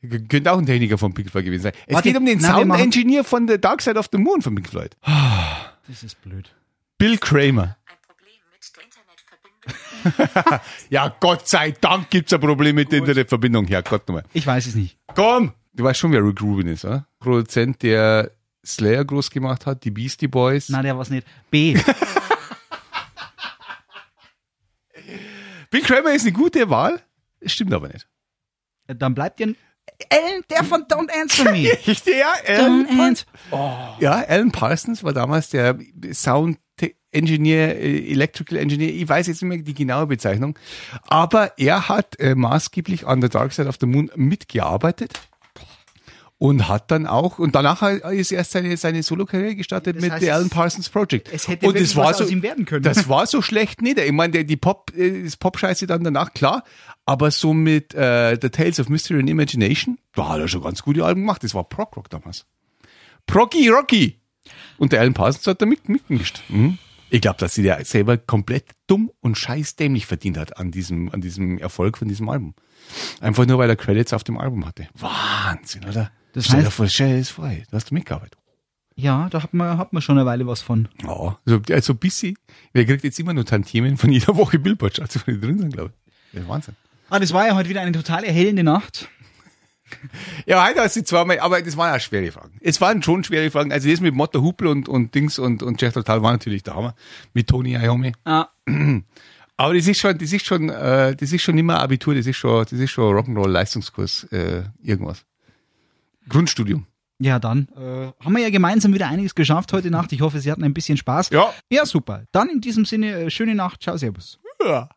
Könnte 0.00 0.52
auch 0.52 0.58
ein 0.58 0.66
Techniker 0.66 0.96
von 0.96 1.12
Pink 1.12 1.30
Floyd 1.30 1.44
gewesen 1.44 1.62
sein. 1.64 1.72
Es 1.86 1.94
Warte, 1.94 2.08
geht 2.08 2.16
um 2.16 2.24
den 2.24 2.40
Sound 2.40 2.72
Engineer 2.78 3.24
von 3.24 3.48
The 3.48 3.58
Dark 3.60 3.82
Side 3.82 3.98
of 3.98 4.08
the 4.12 4.18
Moon 4.18 4.40
von 4.40 4.54
Pink 4.54 4.68
Floyd. 4.68 4.96
Das 5.02 6.02
ist 6.04 6.22
blöd. 6.22 6.54
Bill 6.98 7.18
Kramer. 7.18 7.76
Ein 7.86 7.96
Problem 8.06 8.40
mit 8.52 8.76
der 8.76 8.84
Internetverbindung. 8.84 9.97
Ja, 10.90 11.14
Gott 11.20 11.48
sei 11.48 11.72
Dank 11.72 12.10
gibt's 12.10 12.32
ein 12.32 12.40
Problem 12.40 12.74
mit 12.76 12.90
der 12.92 12.98
Internetverbindung. 13.00 13.66
Herrgott 13.66 14.06
nochmal. 14.08 14.24
Ich 14.32 14.46
weiß 14.46 14.66
es 14.66 14.74
nicht. 14.74 14.98
Komm! 15.14 15.52
Du 15.72 15.84
weißt 15.84 16.00
schon, 16.00 16.12
wer 16.12 16.24
Rick 16.24 16.40
Rubin 16.42 16.66
ist, 16.68 16.84
oder? 16.84 17.06
Produzent, 17.20 17.82
der 17.82 18.32
Slayer 18.66 19.04
groß 19.04 19.30
gemacht 19.30 19.64
hat, 19.66 19.84
die 19.84 19.90
Beastie 19.90 20.26
Boys. 20.28 20.68
Na, 20.70 20.82
der 20.82 20.96
war's 20.98 21.10
nicht. 21.10 21.26
B. 21.50 21.78
Bill 25.70 25.82
Kramer 25.82 26.12
ist 26.12 26.22
eine 26.22 26.32
gute 26.32 26.68
Wahl. 26.70 27.00
Stimmt 27.44 27.72
aber 27.72 27.88
nicht. 27.88 28.08
Dann 28.86 29.14
bleibt 29.14 29.40
ein 29.40 29.56
Alan, 30.10 30.42
der 30.50 30.64
von 30.64 30.82
Don't 30.84 31.10
Answer 31.10 31.50
Me. 31.50 31.68
Ja, 32.06 32.32
Alan, 32.46 32.86
Don't 32.86 33.00
answer. 33.00 33.26
ja, 34.00 34.12
Alan 34.26 34.50
Parsons 34.52 35.02
war 35.04 35.12
damals 35.12 35.50
der 35.50 35.78
Sound 36.12 36.58
Engineer, 37.10 37.78
äh, 37.80 38.10
Electrical 38.12 38.58
Engineer, 38.58 38.90
ich 38.94 39.08
weiß 39.08 39.26
jetzt 39.28 39.42
nicht 39.42 39.48
mehr 39.48 39.58
die 39.58 39.74
genaue 39.74 40.06
Bezeichnung, 40.06 40.58
aber 41.06 41.58
er 41.58 41.88
hat 41.88 42.18
äh, 42.20 42.34
maßgeblich 42.34 43.06
an 43.06 43.20
der 43.20 43.30
Dark 43.30 43.52
Side 43.52 43.68
of 43.68 43.76
the 43.80 43.86
Moon 43.86 44.10
mitgearbeitet 44.16 45.12
und 46.40 46.68
hat 46.68 46.90
dann 46.92 47.06
auch, 47.06 47.38
und 47.40 47.54
danach 47.56 47.82
ist 47.82 48.30
erst 48.30 48.52
seine, 48.52 48.76
seine 48.76 49.02
Solo-Karriere 49.02 49.56
gestartet 49.56 49.96
Das 49.96 50.02
mit 50.02 50.12
heißt, 50.12 50.22
The 50.22 50.30
Alan 50.30 50.50
Parsons 50.50 50.88
Project. 50.88 51.28
es 51.32 51.48
hätte 51.48 51.66
und 51.66 51.80
das 51.80 51.96
war 51.96 52.04
was 52.10 52.18
so, 52.18 52.24
aus 52.24 52.30
ihm 52.30 52.42
werden 52.42 52.64
können. 52.64 52.84
Das 52.84 53.08
war 53.08 53.26
so 53.26 53.42
schlecht 53.42 53.82
nicht. 53.82 53.98
Ich 53.98 54.12
meine, 54.12 54.32
der- 54.32 54.44
die 54.44 54.56
Pop, 54.56 54.92
äh, 54.96 55.24
das 55.24 55.36
Pop-Scheiße 55.36 55.86
dann 55.88 56.04
danach, 56.04 56.32
klar, 56.34 56.62
aber 57.06 57.30
so 57.32 57.54
mit 57.54 57.92
äh, 57.94 58.38
The 58.40 58.50
Tales 58.50 58.78
of 58.78 58.88
Mystery 58.88 59.18
and 59.18 59.30
Imagination, 59.30 59.98
da 60.14 60.28
hat 60.28 60.40
er 60.40 60.46
schon 60.48 60.62
ganz 60.62 60.82
gute 60.82 61.04
Alben 61.04 61.22
gemacht. 61.22 61.42
Das 61.42 61.54
war 61.54 61.64
Prog-Rock 61.68 62.08
damals. 62.10 62.46
Proggy 63.26 63.68
Rocky. 63.68 64.20
Und 64.78 64.92
der 64.92 65.00
Alan 65.00 65.14
Parsons 65.14 65.46
hat 65.46 65.60
da 65.60 65.66
mit, 65.66 65.88
mitgemischt. 65.88 66.42
Mhm. 66.48 66.78
Ich 67.10 67.20
glaube, 67.20 67.38
dass 67.38 67.54
sie 67.54 67.62
der 67.62 67.84
selber 67.84 68.16
komplett 68.18 68.64
dumm 68.86 69.10
und 69.20 69.36
scheißdämlich 69.38 70.06
verdient 70.06 70.36
hat 70.36 70.58
an 70.58 70.70
diesem, 70.70 71.10
an 71.12 71.20
diesem 71.20 71.58
Erfolg 71.58 71.98
von 71.98 72.08
diesem 72.08 72.28
Album. 72.28 72.54
Einfach 73.20 73.46
nur, 73.46 73.58
weil 73.58 73.68
er 73.70 73.76
Credits 73.76 74.12
auf 74.12 74.24
dem 74.24 74.38
Album 74.38 74.66
hatte. 74.66 74.88
Wahnsinn, 74.94 75.84
oder? 75.84 76.10
Das 76.34 76.44
Stell 76.46 76.60
dir 76.60 76.68
heißt- 76.68 76.70
vor, 76.70 76.86
stell 76.88 77.12
dir 77.12 77.18
das 77.18 77.30
vor, 77.30 77.48
du 77.48 77.64
hast 77.72 77.92
mitgearbeitet. 77.92 78.38
Ja, 78.94 79.28
da 79.30 79.42
hat 79.42 79.54
man, 79.54 79.78
hat 79.78 79.92
man 79.92 80.02
schon 80.02 80.18
eine 80.18 80.26
Weile 80.26 80.46
was 80.46 80.60
von. 80.60 80.88
Ja, 81.02 81.38
also, 81.46 81.60
also 81.70 81.92
ein 81.92 81.98
bisschen. 81.98 82.36
Der 82.74 82.84
kriegt 82.84 83.04
jetzt 83.04 83.18
immer 83.20 83.32
nur 83.32 83.44
Tantiemen 83.46 83.96
von 83.96 84.10
jeder 84.12 84.36
Woche 84.36 84.58
Billboard-Charts, 84.58 85.20
die 85.26 85.40
drin 85.40 85.58
sind, 85.58 85.72
glaube 85.72 85.92
ich. 85.94 86.12
Das 86.32 86.42
ist 86.42 86.48
Wahnsinn. 86.48 86.76
Ah, 87.08 87.18
das 87.20 87.32
war 87.32 87.46
ja 87.46 87.54
heute 87.54 87.68
wieder 87.70 87.80
eine 87.80 87.92
total 87.92 88.24
erhellende 88.24 88.64
Nacht. 88.64 89.08
Ja, 90.46 90.66
heute 90.66 90.80
hast 90.80 90.96
du 90.96 91.04
zweimal, 91.04 91.38
aber 91.40 91.60
das 91.62 91.76
waren 91.76 91.92
ja 91.92 92.00
schwere 92.00 92.30
Fragen. 92.32 92.58
Es 92.60 92.80
waren 92.80 93.02
schon 93.02 93.24
schwere 93.24 93.50
Fragen. 93.50 93.72
Also 93.72 93.88
das 93.90 94.00
mit 94.00 94.14
Motta 94.14 94.40
Hupel 94.40 94.66
und, 94.68 94.88
und 94.88 95.14
Dings 95.14 95.38
und, 95.38 95.62
und 95.62 95.80
Jeff 95.80 95.94
Total 95.94 96.22
war 96.22 96.32
natürlich 96.32 96.62
der 96.62 96.74
Hammer. 96.74 96.94
Mit 97.34 97.48
Tony 97.48 97.74
Iommi. 97.74 98.12
Ah, 98.24 98.48
Aber 99.56 99.74
das 99.74 99.86
ist 99.88 99.98
schon, 100.00 100.16
das 100.18 100.32
ist 100.32 100.46
schon, 100.46 100.68
äh, 100.68 101.16
das 101.16 101.32
ist 101.32 101.42
schon 101.42 101.54
nicht 101.56 101.64
mehr 101.64 101.80
Abitur, 101.80 102.14
das 102.14 102.26
ist 102.26 102.36
schon, 102.36 102.62
das 102.64 102.72
ist 102.72 102.90
schon 102.90 103.12
Rock'n'Roll 103.14 103.48
Leistungskurs, 103.48 104.24
äh, 104.30 104.62
irgendwas. 104.82 105.24
Grundstudium. 106.28 106.86
ja, 107.18 107.38
dann 107.38 107.68
äh, 107.76 108.12
haben 108.24 108.36
wir 108.36 108.42
ja 108.42 108.50
gemeinsam 108.50 108.92
wieder 108.94 109.08
einiges 109.08 109.34
geschafft 109.34 109.72
heute 109.72 109.90
Nacht. 109.90 110.12
Ich 110.12 110.20
hoffe, 110.20 110.38
Sie 110.40 110.52
hatten 110.52 110.62
ein 110.62 110.74
bisschen 110.74 110.96
Spaß. 110.96 111.30
Ja. 111.30 111.52
Ja, 111.70 111.86
super. 111.86 112.24
Dann 112.32 112.48
in 112.50 112.60
diesem 112.60 112.84
Sinne, 112.84 113.12
äh, 113.12 113.30
schöne 113.30 113.54
Nacht. 113.54 113.82
Ciao, 113.82 113.96
Servus. 113.96 114.38
Ja. 114.64 114.88